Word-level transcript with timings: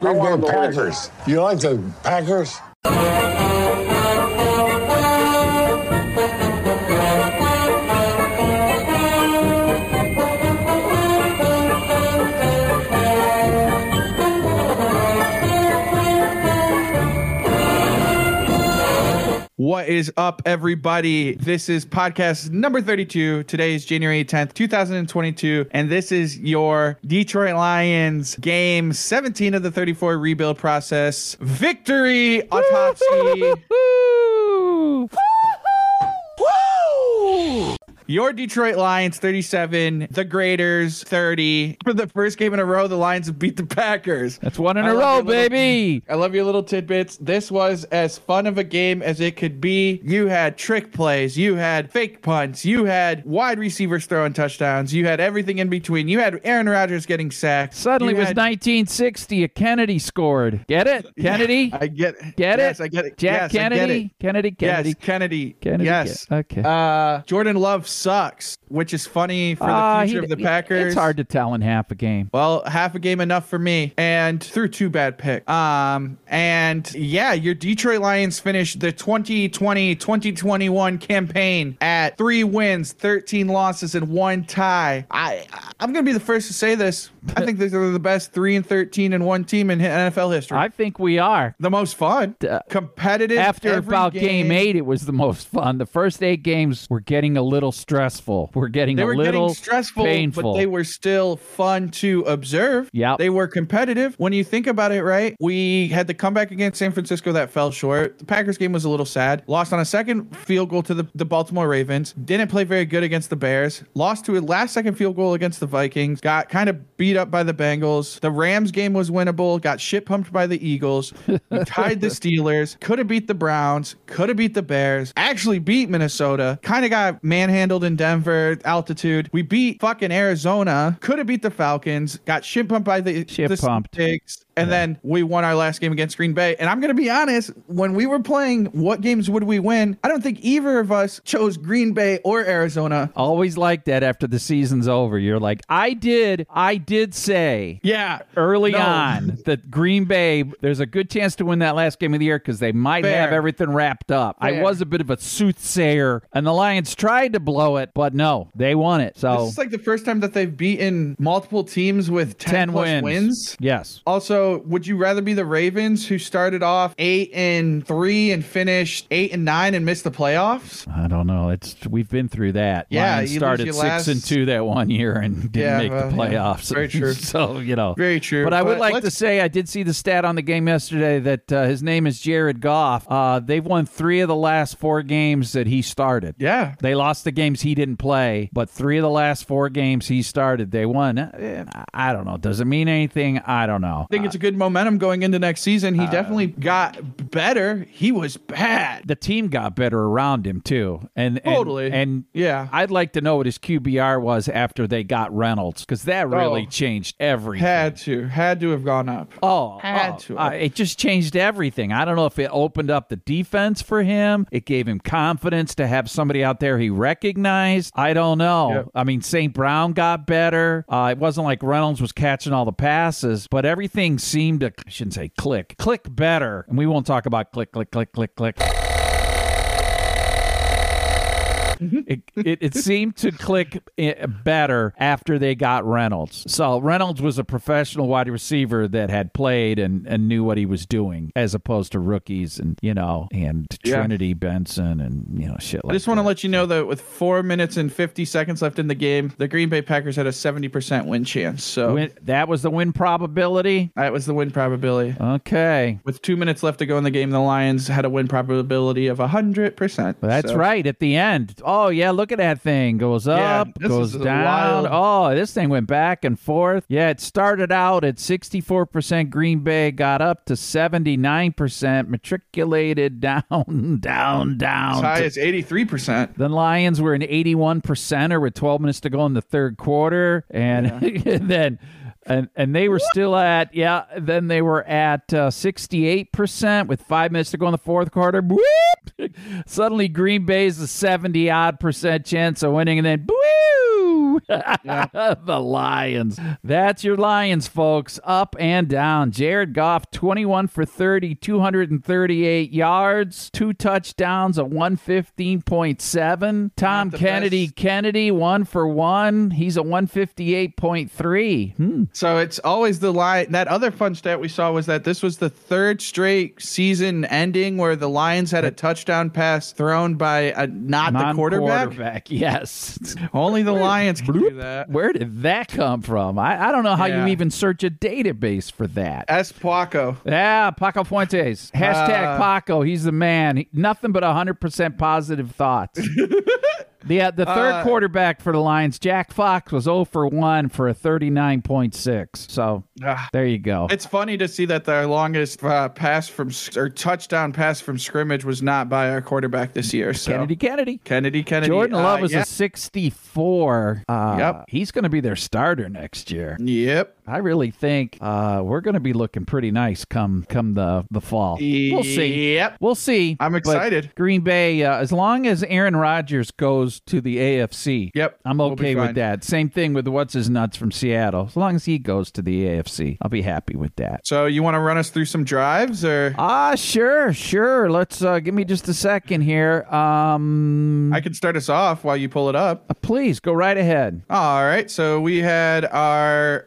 Green 0.00 0.40
Bay 0.40 0.48
Packers. 0.48 1.10
You 1.26 1.40
like 1.42 1.60
the 1.60 1.82
Packers? 2.02 2.58
What 19.78 19.88
is 19.88 20.12
up, 20.16 20.42
everybody? 20.44 21.36
This 21.36 21.68
is 21.68 21.86
podcast 21.86 22.50
number 22.50 22.82
32. 22.82 23.44
Today 23.44 23.76
is 23.76 23.84
January 23.84 24.24
10th, 24.24 24.52
2022, 24.52 25.68
and 25.70 25.88
this 25.88 26.10
is 26.10 26.36
your 26.40 26.98
Detroit 27.06 27.54
Lions 27.54 28.34
game 28.38 28.92
17 28.92 29.54
of 29.54 29.62
the 29.62 29.70
34 29.70 30.18
rebuild 30.18 30.58
process. 30.58 31.36
Victory 31.38 32.42
autopsy. 32.50 33.54
Your 38.10 38.32
Detroit 38.32 38.76
Lions 38.76 39.18
37, 39.18 40.08
the 40.10 40.24
Graders 40.24 41.02
30. 41.04 41.76
For 41.84 41.92
the 41.92 42.06
first 42.06 42.38
game 42.38 42.54
in 42.54 42.58
a 42.58 42.64
row, 42.64 42.88
the 42.88 42.96
Lions 42.96 43.30
beat 43.30 43.58
the 43.58 43.66
Packers. 43.66 44.38
That's 44.38 44.58
one 44.58 44.78
in 44.78 44.86
I 44.86 44.88
a 44.88 44.94
row, 44.94 45.16
your 45.16 45.22
little- 45.24 45.50
baby. 45.50 46.02
I 46.08 46.14
love 46.14 46.34
your 46.34 46.44
little 46.44 46.62
tidbits. 46.62 47.18
This 47.18 47.50
was 47.50 47.84
as 47.84 48.16
fun 48.16 48.46
of 48.46 48.56
a 48.56 48.64
game 48.64 49.02
as 49.02 49.20
it 49.20 49.36
could 49.36 49.60
be. 49.60 50.00
You 50.02 50.28
had 50.28 50.56
trick 50.56 50.90
plays, 50.90 51.36
you 51.36 51.56
had 51.56 51.92
fake 51.92 52.22
punts, 52.22 52.64
you 52.64 52.86
had 52.86 53.26
wide 53.26 53.58
receivers 53.58 54.06
throwing 54.06 54.32
touchdowns, 54.32 54.94
you 54.94 55.04
had 55.04 55.20
everything 55.20 55.58
in 55.58 55.68
between. 55.68 56.08
You 56.08 56.18
had 56.20 56.40
Aaron 56.44 56.66
Rodgers 56.66 57.04
getting 57.04 57.30
sacked. 57.30 57.74
Suddenly 57.74 58.14
You 58.14 58.16
it 58.16 58.20
was 58.20 58.28
had- 58.28 58.36
1960. 58.38 59.44
A 59.44 59.48
Kennedy 59.48 59.98
scored. 59.98 60.64
Get 60.66 60.86
it? 60.86 61.06
Kennedy? 61.20 61.70
I 61.74 61.88
get 61.88 62.14
it. 62.14 62.36
Get 62.36 62.58
yes, 62.58 62.80
it? 62.80 62.84
I 62.84 62.88
get 62.88 63.04
it. 63.04 63.18
Jack 63.18 63.32
yes, 63.32 63.42
I 63.42 63.48
get 63.52 63.72
Kennedy? 63.72 64.00
it. 64.18 64.18
Kennedy? 64.18 64.50
Kennedy? 64.52 64.88
Yes, 64.88 64.96
Kennedy. 64.98 65.56
Kennedy, 65.60 65.84
Yes. 65.84 66.26
yeah, 66.30 66.36
okay. 66.38 66.62
Uh, 66.64 67.20
Jordan 67.26 67.56
Love 67.56 67.86
sucks, 67.98 68.56
which 68.68 68.94
is 68.94 69.06
funny 69.06 69.54
for 69.54 69.66
the 69.66 69.72
Ah, 69.72 70.02
future 70.04 70.20
he- 70.20 70.24
of 70.24 70.30
the 70.30 70.36
Packers. 70.42 70.86
It's 70.86 70.96
hard 70.96 71.16
to 71.18 71.24
tell 71.24 71.54
in 71.54 71.60
half 71.60 71.90
a 71.90 71.94
game. 71.94 72.30
Well, 72.32 72.62
half 72.64 72.94
a 72.94 72.98
game 72.98 73.20
enough 73.20 73.48
for 73.48 73.58
me, 73.58 73.92
and 73.98 74.42
through 74.42 74.68
two 74.68 74.88
bad 74.88 75.18
picks. 75.18 75.48
Um, 75.50 76.18
and 76.28 76.92
yeah, 76.94 77.32
your 77.32 77.54
Detroit 77.54 78.00
Lions 78.00 78.38
finished 78.38 78.80
the 78.80 78.92
2020-2021 78.92 81.00
campaign 81.00 81.76
at 81.80 82.16
three 82.16 82.44
wins, 82.44 82.92
13 82.92 83.48
losses, 83.48 83.94
and 83.94 84.08
one 84.08 84.44
tie. 84.44 85.06
I 85.10 85.46
I'm 85.80 85.92
gonna 85.92 86.04
be 86.04 86.12
the 86.12 86.20
first 86.20 86.46
to 86.48 86.52
say 86.54 86.74
this. 86.74 87.10
I 87.36 87.44
think 87.44 87.58
these 87.58 87.74
are 87.74 87.90
the 87.90 87.98
best 87.98 88.32
three 88.32 88.56
and 88.56 88.64
13 88.64 89.12
and 89.12 89.24
one 89.26 89.44
team 89.44 89.70
in 89.70 89.78
NFL 89.80 90.34
history. 90.34 90.56
I 90.58 90.68
think 90.68 90.98
we 90.98 91.18
are. 91.18 91.54
the 91.60 91.70
most 91.70 91.96
fun, 91.96 92.34
Uh, 92.48 92.60
competitive. 92.68 93.38
After 93.38 93.74
about 93.78 94.12
game. 94.12 94.50
eight, 94.52 94.76
it 94.76 94.86
was 94.86 95.02
the 95.06 95.12
most 95.12 95.48
fun. 95.48 95.78
The 95.78 95.86
first 95.86 96.22
eight 96.22 96.42
games 96.42 96.86
were 96.90 97.00
getting 97.00 97.36
a 97.36 97.42
little 97.42 97.72
stressful. 97.72 98.50
We're 98.54 98.68
getting 98.68 98.96
They 98.96 99.02
a 99.02 99.06
were 99.06 99.16
little 99.16 99.48
getting 99.48 99.54
stressful, 99.54 100.04
painful. 100.04 100.42
but 100.54 100.58
they 100.58 100.66
were 100.66 100.84
still 100.84 101.36
fun 101.36 101.88
to 101.90 102.22
observe. 102.22 102.88
Yeah, 102.92 103.16
They 103.18 103.30
were 103.30 103.46
competitive. 103.48 104.14
When 104.18 104.32
you 104.32 104.44
think 104.44 104.66
about 104.66 104.92
it, 104.92 105.02
right? 105.02 105.36
We 105.40 105.88
had 105.88 106.06
the 106.06 106.14
comeback 106.14 106.50
against 106.50 106.78
San 106.78 106.92
Francisco 106.92 107.32
that 107.32 107.50
fell 107.50 107.70
short. 107.70 108.18
The 108.18 108.24
Packers 108.24 108.56
game 108.58 108.72
was 108.72 108.84
a 108.84 108.88
little 108.88 109.06
sad. 109.06 109.42
Lost 109.46 109.72
on 109.72 109.80
a 109.80 109.84
second 109.84 110.34
field 110.36 110.70
goal 110.70 110.82
to 110.84 110.94
the, 110.94 111.06
the 111.14 111.24
Baltimore 111.24 111.68
Ravens. 111.68 112.12
Didn't 112.24 112.48
play 112.48 112.64
very 112.64 112.84
good 112.84 113.02
against 113.02 113.30
the 113.30 113.36
Bears. 113.36 113.82
Lost 113.94 114.24
to 114.26 114.36
a 114.36 114.40
last 114.40 114.72
second 114.72 114.94
field 114.94 115.16
goal 115.16 115.34
against 115.34 115.60
the 115.60 115.66
Vikings. 115.66 116.20
Got 116.20 116.48
kind 116.48 116.68
of 116.70 116.96
beat 116.96 117.16
up 117.18 117.30
by 117.30 117.42
the 117.42 117.54
Bengals. 117.54 118.20
The 118.20 118.30
Rams 118.30 118.70
game 118.70 118.92
was 118.92 119.10
winnable. 119.10 119.60
Got 119.60 119.80
shit 119.80 120.06
pumped 120.06 120.32
by 120.32 120.46
the 120.46 120.66
Eagles. 120.66 121.12
We 121.26 121.38
tied 121.66 122.00
the 122.00 122.08
Steelers. 122.08 122.78
Could 122.80 122.98
have 122.98 123.08
beat 123.08 123.26
the 123.26 123.34
Browns. 123.34 123.96
Could 124.06 124.28
have 124.28 124.38
beat 124.38 124.54
the 124.54 124.62
Bears. 124.62 125.12
Actually 125.16 125.58
beat 125.58 125.90
Minnesota. 125.90 126.58
Kind 126.62 126.84
of 126.84 126.90
got 126.90 127.22
manhandled 127.22 127.84
in 127.84 127.96
Denver 127.96 128.58
altitude. 128.64 129.28
We 129.32 129.42
beat 129.42 129.80
fucking 129.80 130.12
Arizona. 130.12 130.96
Could 131.00 131.18
have 131.18 131.26
beat 131.26 131.42
the 131.42 131.50
Falcons. 131.50 132.18
Got 132.24 132.44
shit 132.44 132.68
pumped 132.68 132.86
by 132.86 133.00
the 133.00 133.26
Shit 133.28 133.50
the 133.50 133.56
pumped. 133.56 133.92
Pigs. 133.92 134.44
And 134.58 134.72
then 134.72 134.98
we 135.02 135.22
won 135.22 135.44
our 135.44 135.54
last 135.54 135.80
game 135.80 135.92
against 135.92 136.16
Green 136.16 136.34
Bay. 136.34 136.56
And 136.56 136.68
I'm 136.68 136.80
going 136.80 136.88
to 136.88 137.00
be 137.00 137.08
honest, 137.08 137.52
when 137.66 137.94
we 137.94 138.06
were 138.06 138.18
playing, 138.18 138.66
what 138.66 139.00
games 139.00 139.30
would 139.30 139.44
we 139.44 139.60
win? 139.60 139.96
I 140.02 140.08
don't 140.08 140.20
think 140.20 140.40
either 140.42 140.80
of 140.80 140.90
us 140.90 141.20
chose 141.24 141.56
Green 141.56 141.92
Bay 141.92 142.18
or 142.24 142.44
Arizona. 142.44 143.12
Always 143.14 143.56
like 143.56 143.84
that 143.84 144.02
after 144.02 144.26
the 144.26 144.40
season's 144.40 144.88
over. 144.88 145.16
You're 145.16 145.38
like, 145.38 145.62
I 145.68 145.92
did, 145.92 146.44
I 146.50 146.76
did 146.76 146.97
say 147.14 147.80
Yeah. 147.82 148.20
early 148.36 148.72
No. 148.72 148.78
on 148.78 149.38
that 149.46 149.70
Green 149.70 150.04
Bay, 150.04 150.44
there's 150.60 150.80
a 150.80 150.86
good 150.86 151.10
chance 151.10 151.36
to 151.36 151.44
win 151.44 151.58
that 151.60 151.74
last 151.76 151.98
game 151.98 152.14
of 152.14 152.20
the 152.20 152.26
year 152.26 152.38
because 152.38 152.58
they 152.58 152.72
might 152.72 153.04
Fair. 153.04 153.20
have 153.22 153.32
everything 153.32 153.70
wrapped 153.72 154.10
up. 154.12 154.36
I 154.40 154.60
was 154.62 154.80
a 154.80 154.86
bit 154.86 155.00
of 155.00 155.10
a 155.10 155.16
soothsayer, 155.18 156.22
and 156.32 156.46
the 156.46 156.52
Lions 156.52 156.94
tried 156.94 157.32
to 157.34 157.40
blow 157.40 157.76
it, 157.76 157.90
but 157.94 158.14
no, 158.14 158.48
they 158.54 158.74
won 158.74 159.00
it. 159.00 159.18
So 159.18 159.46
it's 159.46 159.58
like 159.58 159.70
the 159.70 159.78
first 159.78 160.04
time 160.04 160.20
that 160.20 160.34
they've 160.34 160.54
beaten 160.54 161.16
multiple 161.18 161.64
teams 161.64 162.10
with 162.10 162.38
10, 162.38 162.52
10 162.54 162.72
plus 162.72 162.84
wins. 162.84 163.02
wins. 163.04 163.56
Yes. 163.60 164.00
Also, 164.06 164.62
would 164.66 164.86
you 164.86 164.96
rather 164.96 165.22
be 165.22 165.34
the 165.34 165.44
Ravens 165.44 166.06
who 166.06 166.18
started 166.18 166.62
off 166.62 166.94
eight 166.98 167.30
and 167.34 167.86
three 167.86 168.30
and 168.30 168.44
finished 168.44 169.06
eight 169.10 169.32
and 169.32 169.44
nine 169.44 169.74
and 169.74 169.84
missed 169.84 170.04
the 170.04 170.10
playoffs? 170.10 170.86
I 170.92 171.08
don't 171.08 171.26
know. 171.26 171.50
It's 171.50 171.76
we've 171.88 172.08
been 172.08 172.28
through 172.28 172.52
that. 172.52 172.86
Yeah, 172.90 173.16
Lions 173.16 173.34
started 173.34 173.64
six 173.66 173.76
last- 173.78 174.08
and 174.08 174.22
two 174.24 174.46
that 174.46 174.64
one 174.66 174.90
year 174.90 175.14
and 175.14 175.50
didn't 175.52 175.54
Yeah, 175.56 175.78
make 175.78 175.90
well, 175.92 176.10
the 176.10 176.16
yeah. 176.32 176.56
Very 176.88 177.00
true. 177.00 177.12
so 177.22 177.58
you 177.58 177.76
know, 177.76 177.94
Very 177.94 178.20
true. 178.20 178.44
But 178.44 178.54
I 178.54 178.62
would 178.62 178.72
But 178.74 178.80
like 178.80 178.94
let's- 178.94 179.04
to 179.06 179.10
say 179.10 179.40
I 179.40 179.48
did 179.48 179.68
see 179.68 179.82
the 179.82 179.94
stat 179.94 180.24
on 180.24 180.34
the 180.34 180.42
game 180.42 180.68
yesterday 180.68 181.18
that 181.20 181.52
uh, 181.52 181.64
his 181.64 181.82
name 181.82 182.06
is 182.06 182.20
Jared 182.20 182.60
Goff. 182.60 183.06
Uh, 183.10 183.40
they've 183.40 183.64
won 183.64 183.86
three 183.86 184.20
of 184.20 184.28
the 184.28 184.34
last 184.36 184.78
four 184.78 185.02
games 185.02 185.52
that 185.52 185.66
he 185.66 185.82
started. 185.82 186.34
Yeah. 186.38 186.74
They 186.80 186.94
lost 186.94 187.24
the 187.24 187.32
games 187.32 187.62
he 187.62 187.74
didn't 187.74 187.96
play, 187.98 188.50
but 188.52 188.68
three 188.70 188.98
of 188.98 189.02
the 189.02 189.10
last 189.10 189.46
four 189.46 189.68
games 189.68 190.08
he 190.08 190.22
started, 190.22 190.70
they 190.70 190.86
won. 190.86 191.18
Eh, 191.18 191.64
I 191.94 192.12
don't 192.12 192.24
know. 192.24 192.36
Does 192.36 192.60
it 192.60 192.64
mean 192.66 192.88
anything? 192.88 193.38
I 193.40 193.66
don't 193.66 193.80
know. 193.80 194.06
I 194.10 194.12
think 194.12 194.24
it's 194.26 194.34
a 194.34 194.38
good 194.38 194.56
momentum 194.56 194.98
going 194.98 195.22
into 195.22 195.38
next 195.38 195.62
season. 195.62 195.94
He 195.94 196.06
definitely 196.06 196.46
got 196.48 197.30
better. 197.30 197.86
He 197.90 198.12
was 198.12 198.36
bad. 198.36 199.04
the 199.06 199.14
team 199.16 199.48
got 199.48 199.74
better 199.76 199.98
around 200.00 200.46
him 200.46 200.60
too, 200.60 201.08
and, 201.16 201.38
and 201.44 201.54
Totally. 201.54 201.90
And 201.90 202.24
Yeah. 202.32 202.68
I'd 202.72 202.90
like 202.90 203.12
to 203.14 203.20
know 203.20 203.36
what 203.36 203.46
his 203.46 203.58
QBR 203.58 204.20
was 204.20 204.48
after 204.48 204.86
they 204.86 205.02
got 205.04 205.34
Reynolds 205.34 205.82
because 205.82 206.04
that 206.04 206.28
really 206.28 206.62
Oh. 206.62 206.70
Changed 206.78 207.16
everything. 207.18 207.66
Had 207.66 207.96
to, 207.98 208.26
had 208.28 208.60
to 208.60 208.70
have 208.70 208.84
gone 208.84 209.08
up. 209.08 209.32
Oh, 209.42 209.78
Had 209.78 210.12
oh, 210.12 210.18
to. 210.18 210.38
uh, 210.38 210.50
it 210.50 210.74
just 210.74 210.98
changed 210.98 211.36
everything. 211.36 211.92
I 211.92 212.04
don't 212.04 212.14
know 212.14 212.26
if 212.26 212.38
it 212.38 212.50
opened 212.52 212.90
up 212.90 213.08
the 213.08 213.16
defense 213.16 213.82
for 213.82 214.02
him. 214.02 214.46
It 214.52 214.64
gave 214.64 214.86
him 214.86 215.00
confidence 215.00 215.74
to 215.76 215.86
have 215.88 216.08
somebody 216.08 216.44
out 216.44 216.60
there 216.60 216.78
he 216.78 216.88
recognized. 216.88 217.92
I 217.96 218.12
don't 218.14 218.38
know. 218.38 218.72
Yep. 218.74 218.88
I 218.94 219.04
mean, 219.04 219.22
St. 219.22 219.52
Brown 219.52 219.92
got 219.92 220.26
better. 220.26 220.84
Uh, 220.88 221.08
it 221.12 221.18
wasn't 221.18 221.46
like 221.46 221.62
Reynolds 221.62 222.00
was 222.00 222.12
catching 222.12 222.52
all 222.52 222.64
the 222.64 222.72
passes, 222.72 223.48
but 223.50 223.64
everything 223.64 224.18
seemed 224.18 224.60
to, 224.60 224.72
I 224.86 224.90
shouldn't 224.90 225.14
say 225.14 225.30
click, 225.36 225.74
click 225.78 226.02
better. 226.08 226.64
And 226.68 226.78
we 226.78 226.86
won't 226.86 227.06
talk 227.06 227.26
about 227.26 227.52
click, 227.52 227.72
click, 227.72 227.90
click, 227.90 228.12
click, 228.12 228.36
click. 228.36 228.87
Mm-hmm. 231.78 232.00
it, 232.06 232.22
it, 232.36 232.58
it 232.60 232.74
seemed 232.74 233.16
to 233.18 233.30
click 233.32 233.82
eh, 233.98 234.26
better 234.26 234.94
after 234.98 235.38
they 235.38 235.54
got 235.54 235.84
Reynolds. 235.86 236.44
So 236.52 236.78
Reynolds 236.78 237.22
was 237.22 237.38
a 237.38 237.44
professional 237.44 238.08
wide 238.08 238.28
receiver 238.28 238.88
that 238.88 239.10
had 239.10 239.32
played 239.32 239.78
and, 239.78 240.06
and 240.06 240.28
knew 240.28 240.42
what 240.44 240.58
he 240.58 240.66
was 240.66 240.86
doing, 240.86 241.32
as 241.36 241.54
opposed 241.54 241.92
to 241.92 241.98
rookies 241.98 242.58
and 242.58 242.78
you 242.82 242.94
know 242.94 243.28
and 243.32 243.66
Yeah. 243.84 243.96
Trinity 243.98 244.34
Benson 244.34 245.00
and 245.00 245.40
you 245.40 245.48
know 245.48 245.56
shit 245.60 245.84
like 245.84 245.92
I 245.92 245.96
just 245.96 246.08
want 246.08 246.18
to 246.18 246.22
let 246.26 246.42
you 246.42 246.48
know 246.50 246.66
that 246.66 246.86
with 246.86 247.00
four 247.00 247.42
minutes 247.42 247.76
and 247.76 247.92
50 247.92 248.24
seconds 248.24 248.62
left 248.62 248.78
in 248.78 248.88
the 248.88 248.94
game, 248.94 249.32
the 249.38 249.48
Green 249.48 249.68
Bay 249.68 249.82
Packers 249.82 250.16
had 250.16 250.26
a 250.26 250.30
70% 250.30 251.06
win 251.06 251.24
chance. 251.24 251.64
So 251.64 251.94
Win, 251.94 252.12
that 252.22 252.48
was 252.48 252.62
the 252.62 252.70
win 252.70 252.92
probability. 252.92 253.90
that 253.96 254.12
was 254.12 254.26
the 254.26 254.34
win 254.34 254.50
probability. 254.50 255.14
Okay. 255.20 255.98
With 256.04 256.22
two 256.22 256.36
minutes 256.36 256.62
left 256.62 256.78
to 256.80 256.86
go 256.86 256.98
in 256.98 257.04
the 257.04 257.10
game, 257.10 257.30
the 257.30 257.40
Lions 257.40 257.88
had 257.88 258.04
a 258.04 258.10
win 258.10 258.28
probability 258.28 259.06
of 259.06 259.18
100%. 259.18 260.16
That's 260.20 260.50
So- 260.50 260.56
right. 260.56 260.86
At 260.86 261.00
the 261.00 261.16
end. 261.16 261.60
Oh, 261.70 261.88
yeah. 261.88 262.12
Look 262.12 262.32
at 262.32 262.38
that 262.38 262.60
thing. 262.62 262.96
Goes 262.98 263.28
up, 263.28 263.68
this 263.78 263.88
goes 263.88 264.12
down. 264.14 264.44
wild- 264.44 264.88
Oh, 264.90 265.34
this 265.34 265.52
thing 265.52 265.68
went 265.68 265.86
back 265.86 266.24
and 266.24 266.38
forth. 266.40 266.84
Yeah, 266.88 267.10
it 267.10 267.20
started 267.20 267.70
out 267.70 268.04
at 268.04 268.16
64% 268.16 269.28
Green 269.30 269.60
Bay, 269.60 269.90
got 269.90 270.22
up 270.22 270.46
to 270.46 270.54
79%, 270.54 272.08
matriculated 272.08 273.20
down, 273.20 273.98
down, 274.00 274.58
down. 274.58 274.94
As 274.96 275.00
high 275.02 275.22
as 275.22 275.36
83%. 275.36 276.36
the 276.36 276.48
Lions 276.48 277.00
were 277.00 277.14
an 277.14 277.22
81 277.22 277.82
percenter 277.82 278.40
with 278.40 278.54
12 278.54 278.80
minutes 278.80 279.00
to 279.00 279.10
go 279.10 279.26
in 279.26 279.34
the 279.34 279.42
third 279.42 279.76
quarter, 279.76 280.44
and, 280.50 280.86
then 281.24 281.78
and 282.28 282.48
and 282.54 282.74
they 282.74 282.88
were 282.88 282.98
still 282.98 283.34
at 283.34 283.74
yeah. 283.74 284.04
Then 284.16 284.48
they 284.48 284.62
were 284.62 284.84
at 284.84 285.32
uh, 285.32 285.50
68 285.50 286.32
percent 286.32 286.88
with 286.88 287.00
five 287.02 287.32
minutes 287.32 287.50
to 287.52 287.56
go 287.56 287.66
in 287.66 287.72
the 287.72 287.78
fourth 287.78 288.10
quarter. 288.10 288.40
Whoop! 288.40 289.32
Suddenly, 289.66 290.08
Green 290.08 290.44
Bay's 290.44 290.78
a 290.78 290.86
70 290.86 291.50
odd 291.50 291.80
percent 291.80 292.26
chance 292.26 292.62
of 292.62 292.72
winning, 292.72 292.98
and 292.98 293.06
then 293.06 293.26
the 294.48 295.58
Lions. 295.60 296.38
That's 296.62 297.04
your 297.04 297.16
Lions, 297.16 297.68
folks. 297.68 298.20
Up 298.24 298.54
and 298.58 298.88
down. 298.88 299.30
Jared 299.30 299.74
Goff, 299.74 300.10
21 300.10 300.68
for 300.68 300.84
30, 300.84 301.34
238 301.36 302.72
yards, 302.72 303.50
two 303.50 303.72
touchdowns, 303.72 304.58
a 304.58 304.64
115.7. 304.64 306.70
Tom 306.76 307.10
Kennedy, 307.10 307.66
best. 307.66 307.76
Kennedy, 307.76 308.30
one 308.30 308.64
for 308.64 308.86
one. 308.86 309.50
He's 309.50 309.76
a 309.76 309.82
158.3. 309.82 311.76
Hmm. 311.76 312.04
So 312.12 312.38
it's 312.38 312.58
always 312.60 313.00
the 313.00 313.12
line. 313.12 313.52
That 313.52 313.68
other 313.68 313.90
fun 313.90 314.14
stat 314.14 314.40
we 314.40 314.48
saw 314.48 314.72
was 314.72 314.86
that 314.86 315.04
this 315.04 315.22
was 315.22 315.38
the 315.38 315.50
third 315.50 316.00
straight 316.02 316.60
season 316.62 317.24
ending 317.26 317.76
where 317.76 317.96
the 317.96 318.08
Lions 318.08 318.50
had 318.50 318.64
a 318.64 318.70
touchdown 318.70 319.30
pass 319.30 319.72
thrown 319.72 320.14
by 320.14 320.52
a, 320.56 320.66
not 320.66 321.12
the 321.12 321.32
quarterback. 321.34 321.68
Non-quarterback, 321.88 322.30
Yes. 322.30 322.98
Only 323.32 323.62
the 323.62 323.72
Lions 323.72 324.20
can 324.32 324.42
do 324.42 324.54
that. 324.56 324.90
Where 324.90 325.12
did 325.12 325.42
that 325.42 325.68
come 325.68 326.02
from? 326.02 326.38
I, 326.38 326.68
I 326.68 326.72
don't 326.72 326.84
know 326.84 326.96
how 326.96 327.06
Yeah. 327.06 327.24
you 327.26 327.32
even 327.32 327.50
search 327.50 327.82
a 327.84 327.90
database 327.90 328.70
for 328.70 328.86
that. 328.88 329.24
S. 329.28 329.52
Paco. 329.52 330.16
Yeah, 330.24 330.70
Paco 330.70 331.04
Fuentes. 331.04 331.70
Hashtag 331.74 332.34
Uh, 332.34 332.38
Paco. 332.38 332.82
He's 332.82 333.04
the 333.04 333.12
man. 333.12 333.56
He- 333.58 333.68
nothing 333.72 334.12
but 334.12 334.22
100% 334.22 334.98
positive 334.98 335.50
thoughts. 335.52 336.00
the, 337.04 337.20
uh, 337.22 337.30
the 337.30 337.44
third 337.46 337.72
Uh, 337.74 337.82
quarterback 337.82 338.40
for 338.40 338.52
the 338.52 338.58
Lions, 338.60 338.98
Jack 338.98 339.32
Fox, 339.32 339.70
was 339.72 339.84
0 339.84 340.04
for 340.04 340.26
1 340.26 340.68
for 340.68 340.88
a 340.88 340.94
39.6. 340.94 342.50
So 342.50 342.84
Ah. 343.04 343.28
there 343.32 343.46
you 343.46 343.58
go. 343.58 343.86
It's 343.90 344.06
funny 344.06 344.36
to 344.38 344.48
see 344.48 344.64
that 344.66 344.84
their 344.84 345.06
longest 345.06 345.62
uh, 345.62 345.88
pass 345.90 346.28
from 346.28 346.50
or 346.76 346.88
touchdown 346.88 347.52
pass 347.52 347.80
from 347.80 347.98
scrimmage 347.98 348.44
was 348.44 348.62
not 348.62 348.88
by 348.88 349.10
our 349.10 349.20
quarterback 349.20 349.72
this 349.74 349.92
year. 349.94 350.12
So 350.14 350.32
Kennedy 350.32 350.56
Kennedy. 350.56 351.00
Kennedy, 351.04 351.42
Kennedy. 351.42 351.68
Jordan 351.68 351.96
uh, 351.96 352.02
Love 352.02 352.20
was 352.20 352.32
yeah. 352.32 352.40
a 352.40 352.44
64. 352.44 354.04
Uh, 354.08 354.36
Yep. 354.38 354.64
He's 354.68 354.90
going 354.90 355.02
to 355.04 355.08
be 355.08 355.20
their 355.20 355.36
starter 355.36 355.88
next 355.88 356.30
year. 356.30 356.56
Yep. 356.60 357.16
I 357.28 357.38
really 357.38 357.70
think 357.70 358.18
uh, 358.20 358.62
we're 358.64 358.80
going 358.80 358.94
to 358.94 359.00
be 359.00 359.12
looking 359.12 359.44
pretty 359.44 359.70
nice 359.70 360.04
come 360.04 360.46
come 360.48 360.74
the 360.74 361.04
the 361.10 361.20
fall. 361.20 361.58
We'll 361.60 362.02
see. 362.02 362.54
Yep. 362.54 362.76
We'll 362.80 362.94
see. 362.94 363.36
I'm 363.40 363.52
But 363.52 363.58
excited. 363.58 364.12
Green 364.16 364.40
Bay, 364.40 364.82
uh, 364.84 364.96
as 364.98 365.12
long 365.12 365.46
as 365.46 365.62
Aaron 365.64 365.96
Rodgers 365.96 366.50
goes 366.50 367.00
to 367.00 367.20
the 367.20 367.36
AFC, 367.36 368.10
Yep, 368.14 368.40
I'm 368.44 368.58
we'll 368.58 368.72
okay 368.72 368.94
with 368.94 369.14
that. 369.16 369.44
Same 369.44 369.68
thing 369.68 369.92
with 369.92 370.08
what's 370.08 370.32
his 370.34 370.48
nuts 370.48 370.76
from 370.76 370.90
Seattle. 370.90 371.46
As 371.46 371.56
long 371.56 371.76
as 371.76 371.84
he 371.84 371.98
goes 371.98 372.30
to 372.32 372.42
the 372.42 372.64
AFC, 372.64 373.18
I'll 373.22 373.28
be 373.30 373.42
happy 373.42 373.76
with 373.76 373.94
that. 373.96 374.26
So 374.26 374.46
you 374.46 374.62
want 374.62 374.74
to 374.74 374.80
run 374.80 374.96
us 374.98 375.10
through 375.10 375.26
some 375.26 375.44
drives 375.44 376.04
or 376.04 376.34
Ah, 376.38 376.74
sure, 376.74 377.32
sure. 377.32 377.90
Let's 377.90 378.22
uh, 378.22 378.38
give 378.40 378.54
me 378.54 378.64
just 378.64 378.88
a 378.88 378.94
second 378.94 379.42
here. 379.42 379.82
Um, 379.92 381.12
I 381.12 381.20
can 381.20 381.34
start 381.34 381.56
us 381.56 381.68
off 381.68 382.04
while 382.04 382.16
you 382.16 382.28
pull 382.28 382.48
it 382.48 382.56
up. 382.56 383.00
please 383.02 383.40
go 383.40 383.52
right 383.52 383.76
ahead. 383.76 384.22
All 384.30 384.64
right. 384.64 384.90
So 384.90 385.20
we 385.20 385.38
had 385.38 385.84
our 385.86 386.66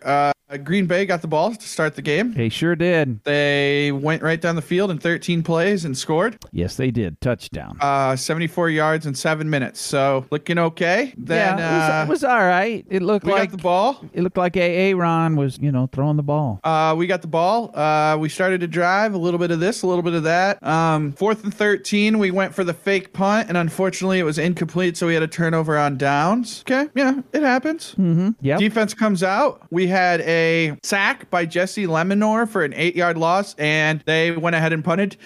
uh, 0.51 0.57
Green 0.57 0.85
Bay 0.85 1.05
got 1.05 1.21
the 1.21 1.27
ball 1.27 1.53
to 1.55 1.67
start 1.67 1.95
the 1.95 2.01
game. 2.01 2.33
They 2.33 2.49
sure 2.49 2.75
did. 2.75 3.23
They 3.23 3.91
went 3.91 4.21
right 4.21 4.39
down 4.39 4.55
the 4.55 4.61
field 4.61 4.91
in 4.91 4.97
13 4.97 5.43
plays 5.43 5.85
and 5.85 5.97
scored 5.97 6.37
Yes, 6.51 6.75
they 6.75 6.91
did. 6.91 7.19
Touchdown. 7.21 7.77
uh, 7.79 8.15
74 8.15 8.69
yards 8.69 9.05
in 9.05 9.15
seven 9.15 9.49
minutes. 9.49 9.79
So 9.81 10.25
looking 10.31 10.57
okay. 10.57 11.13
Then 11.17 11.57
yeah, 11.57 11.63
it 11.63 11.77
was, 11.77 11.89
uh, 11.89 12.03
it 12.05 12.09
was 12.09 12.23
all 12.23 12.45
right. 12.45 12.85
It 12.89 13.01
looked 13.01 13.25
we 13.25 13.31
like 13.31 13.51
got 13.51 13.57
the 13.57 13.63
ball. 13.63 14.05
it 14.13 14.21
looked 14.23 14.37
like 14.37 14.57
AA 14.57 14.95
Ron 14.95 15.35
was, 15.35 15.57
you 15.59 15.71
know, 15.71 15.87
throwing 15.91 16.17
the 16.17 16.23
ball. 16.23 16.59
Uh, 16.63 16.95
we 16.97 17.07
got 17.07 17.21
the 17.21 17.27
ball. 17.27 17.71
Uh, 17.77 18.17
we 18.19 18.29
started 18.29 18.61
to 18.61 18.67
drive 18.67 19.13
a 19.13 19.17
little 19.17 19.39
bit 19.39 19.51
of 19.51 19.59
this, 19.59 19.83
a 19.83 19.87
little 19.87 20.03
bit 20.03 20.13
of 20.13 20.23
that. 20.23 20.61
Um, 20.65 21.11
fourth 21.13 21.43
and 21.43 21.53
13, 21.53 22.19
we 22.19 22.31
went 22.31 22.53
for 22.53 22.63
the 22.63 22.73
fake 22.73 23.13
punt, 23.13 23.47
and 23.47 23.57
unfortunately, 23.57 24.19
it 24.19 24.23
was 24.23 24.37
incomplete, 24.37 24.97
so 24.97 25.07
we 25.07 25.13
had 25.13 25.23
a 25.23 25.27
turnover 25.27 25.77
on 25.77 25.97
downs. 25.97 26.63
Okay, 26.67 26.89
yeah, 26.95 27.21
it 27.33 27.43
happens. 27.43 27.95
Yep. 28.41 28.59
Defense 28.59 28.93
comes 28.93 29.23
out. 29.23 29.61
We 29.69 29.87
had 29.87 30.21
a 30.21 30.40
sack 30.83 31.29
by 31.29 31.45
Jessie 31.45 31.87
Lemonier 31.87 32.47
for 32.47 32.63
an 32.63 32.73
eight 32.75 32.95
yard 32.95 33.17
loss, 33.17 33.55
and 33.57 34.01
they 34.05 34.31
went 34.31 34.55
ahead 34.55 34.73
and 34.73 34.83
punted. 34.83 35.17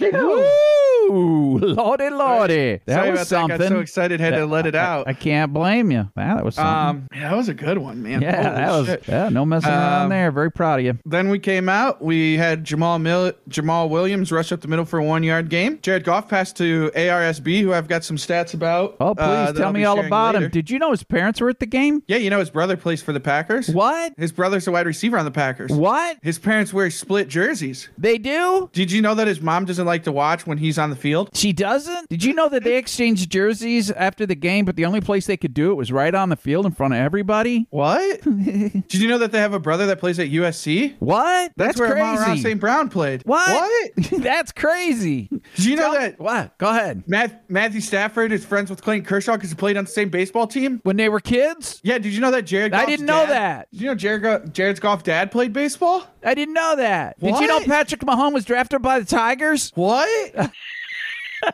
Woo! 0.00 1.58
Lordy, 1.58 2.10
lordy. 2.10 2.80
That 2.84 2.94
Sorry 2.94 3.10
was 3.12 3.28
something. 3.28 3.56
That. 3.58 3.64
Got 3.64 3.74
so 3.76 3.80
excited, 3.80 4.20
had 4.20 4.34
to 4.34 4.46
let 4.46 4.66
it 4.66 4.74
out. 4.74 5.08
I 5.08 5.14
can't 5.14 5.52
blame 5.52 5.90
you. 5.90 6.08
Man, 6.16 6.36
that 6.36 6.44
was 6.44 6.56
something. 6.56 7.02
um, 7.02 7.08
yeah, 7.14 7.30
that 7.30 7.36
was 7.36 7.48
a 7.48 7.54
good 7.54 7.78
one, 7.78 8.02
man. 8.02 8.20
yeah, 8.20 8.42
Holy 8.42 8.54
that 8.56 8.70
was 8.70 8.86
shit. 8.88 9.08
yeah, 9.08 9.28
no 9.30 9.44
messing 9.46 9.70
around 9.70 10.02
Um, 10.04 10.08
there. 10.10 10.30
Very 10.30 10.50
proud 10.50 10.80
of 10.80 10.84
you. 10.84 10.98
Then 11.06 11.30
we 11.30 11.38
came 11.38 11.68
out. 11.68 12.02
We 12.02 12.36
had 12.36 12.64
Jamaal 12.64 13.00
Mill- 13.00 13.32
Jamaal 13.48 13.88
Williams 13.88 14.30
rush 14.30 14.52
up 14.52 14.60
the 14.60 14.68
middle 14.68 14.84
for 14.84 14.98
a 14.98 15.04
one 15.04 15.22
yard 15.22 15.48
game. 15.48 15.78
Jared 15.82 16.04
Goff 16.04 16.28
passed 16.28 16.56
to 16.58 16.90
ARSB, 16.94 17.62
who 17.62 17.72
I've 17.72 17.88
got 17.88 18.04
some 18.04 18.16
stats 18.16 18.52
about. 18.54 18.96
Oh, 19.00 19.14
please 19.14 19.24
uh, 19.24 19.52
tell 19.54 19.72
me 19.72 19.84
all 19.84 19.98
about 20.04 20.34
later. 20.34 20.46
him. 20.46 20.50
Did 20.50 20.70
you 20.70 20.78
know 20.78 20.90
his 20.90 21.02
parents 21.04 21.40
were 21.40 21.48
at 21.48 21.60
the 21.60 21.66
game? 21.66 22.02
Yeah, 22.06 22.18
you 22.18 22.28
know 22.30 22.38
his 22.40 22.50
brother 22.50 22.76
plays 22.76 23.02
for 23.02 23.12
the 23.12 23.20
Packers. 23.20 23.68
What? 23.70 23.87
His 24.16 24.32
brother's 24.32 24.66
a 24.66 24.72
wide 24.72 24.86
receiver 24.86 25.18
on 25.18 25.24
the 25.24 25.30
Packers. 25.30 25.70
What? 25.72 26.18
His 26.22 26.38
parents 26.38 26.72
wear 26.72 26.90
split 26.90 27.28
jerseys. 27.28 27.88
They 27.98 28.18
do? 28.18 28.70
Did 28.72 28.90
you 28.92 29.02
know 29.02 29.14
that 29.14 29.26
his 29.26 29.40
mom 29.40 29.64
doesn't 29.64 29.86
like 29.86 30.04
to 30.04 30.12
watch 30.12 30.46
when 30.46 30.58
he's 30.58 30.78
on 30.78 30.90
the 30.90 30.96
field? 30.96 31.30
She 31.34 31.52
doesn't? 31.52 32.08
Did 32.08 32.24
you 32.24 32.34
know 32.34 32.48
that 32.48 32.64
they 32.64 32.76
exchanged 32.76 33.30
jerseys 33.30 33.90
after 33.90 34.26
the 34.26 34.34
game, 34.34 34.64
but 34.64 34.76
the 34.76 34.84
only 34.84 35.00
place 35.00 35.26
they 35.26 35.36
could 35.36 35.54
do 35.54 35.70
it 35.70 35.74
was 35.74 35.90
right 35.92 36.14
on 36.14 36.28
the 36.28 36.36
field 36.36 36.66
in 36.66 36.72
front 36.72 36.94
of 36.94 37.00
everybody? 37.00 37.66
What? 37.70 38.20
Did 38.22 38.94
you 38.94 39.08
know 39.08 39.18
that 39.18 39.32
they 39.32 39.38
have 39.38 39.52
a 39.54 39.58
brother 39.60 39.86
that 39.86 40.00
plays 40.00 40.18
at 40.18 40.28
USC? 40.28 40.96
What? 40.98 41.52
That's, 41.56 41.78
That's, 41.78 41.80
where 41.80 41.92
crazy. 42.24 42.42
St. 42.42 42.60
Brown 42.60 42.88
played. 42.88 43.22
what? 43.24 43.48
What? 43.48 44.10
That's 44.22 44.52
crazy. 44.52 45.28
Did 45.56 45.64
you 45.64 45.76
know 45.76 45.82
Tell- 45.92 46.00
that 46.00 46.18
What? 46.20 46.56
Go 46.58 46.68
ahead. 46.70 47.04
Matt, 47.06 47.48
Matthew 47.50 47.80
Stafford 47.80 48.32
is 48.32 48.44
friends 48.44 48.70
with 48.70 48.82
Clayton 48.82 49.04
Kershaw 49.06 49.34
because 49.36 49.50
he 49.50 49.56
played 49.56 49.76
on 49.76 49.84
the 49.84 49.90
same 49.90 50.08
baseball 50.08 50.46
team? 50.46 50.80
When 50.84 50.96
they 50.96 51.08
were 51.08 51.20
kids? 51.20 51.80
Yeah, 51.82 51.98
did 51.98 52.12
you 52.12 52.20
know 52.20 52.30
that 52.30 52.42
Jared 52.42 52.74
I 52.74 52.84
didn't 52.86 53.06
know 53.06 53.26
dad- 53.26 53.30
that. 53.30 53.68
Did 53.78 53.84
you 53.84 53.90
know 53.90 53.94
Jared, 53.94 54.22
Go- 54.22 54.44
Jared's 54.46 54.80
Goff 54.80 55.04
dad 55.04 55.30
played 55.30 55.52
baseball? 55.52 56.04
I 56.24 56.34
didn't 56.34 56.54
know 56.54 56.74
that. 56.74 57.16
Did 57.20 57.38
you 57.38 57.46
know 57.46 57.60
Patrick 57.60 58.00
Mahomes 58.00 58.32
was 58.32 58.44
drafted 58.44 58.82
by 58.82 58.98
the 58.98 59.06
Tigers? 59.06 59.70
What? 59.76 60.34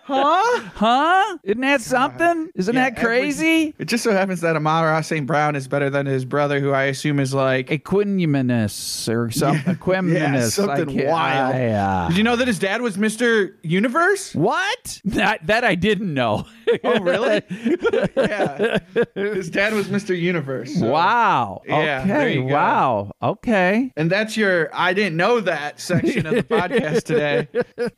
huh? 0.05 0.61
Huh? 0.75 1.38
Isn't 1.44 1.61
that 1.61 1.82
something? 1.82 2.50
Isn't 2.55 2.75
Yeah, 2.75 2.88
that 2.88 2.99
crazy? 2.99 3.75
It 3.79 3.85
just 3.85 4.03
so 4.05 4.12
happens 4.12 4.41
that 4.41 4.56
Amon 4.56 4.85
Ra 4.85 5.03
St. 5.03 5.26
Brown 5.26 5.55
is 5.55 5.69
better 5.69 5.91
than 5.91 6.06
his 6.06 6.25
brother, 6.25 6.61
who 6.61 6.73
I 6.73 6.85
assume 6.85 7.21
is 7.21 7.35
like. 7.35 7.67
Equanimeous 7.69 9.12
or 9.15 9.31
something. 9.31 9.76
Yeah, 10.15 10.49
something 10.49 11.06
wild. 11.06 11.55
Yeah. 11.56 12.05
Uh, 12.05 12.09
Did 12.09 12.17
you 12.17 12.23
know 12.23 12.37
that 12.37 12.49
his 12.49 12.59
dad 12.59 12.81
was 12.81 12.97
Mr. 12.97 13.53
Universe? 13.62 14.35
What? 14.35 15.03
That 15.15 15.47
that 15.47 15.62
I 15.62 15.75
didn't 15.75 16.12
know. 16.15 16.47
Oh, 16.84 17.00
really? 17.00 17.43
yeah. 18.16 18.78
His 19.14 19.50
dad 19.50 19.72
was 19.72 19.88
Mr. 19.88 20.19
Universe. 20.19 20.75
so- 20.78 20.88
wow. 20.90 21.62
Yeah, 21.66 22.05
there 22.06 22.20
okay. 22.22 22.34
you 22.34 22.49
go. 22.49 22.55
Wow. 22.55 23.12
Okay. 23.22 23.93
And 23.96 24.11
that's 24.11 24.37
your 24.37 24.70
I 24.75 24.93
didn't 24.93 25.16
know 25.16 25.40
that 25.40 25.81
section 25.81 26.26
of 26.26 26.34
the 26.34 26.43
podcast 26.43 27.05
today. 27.05 27.49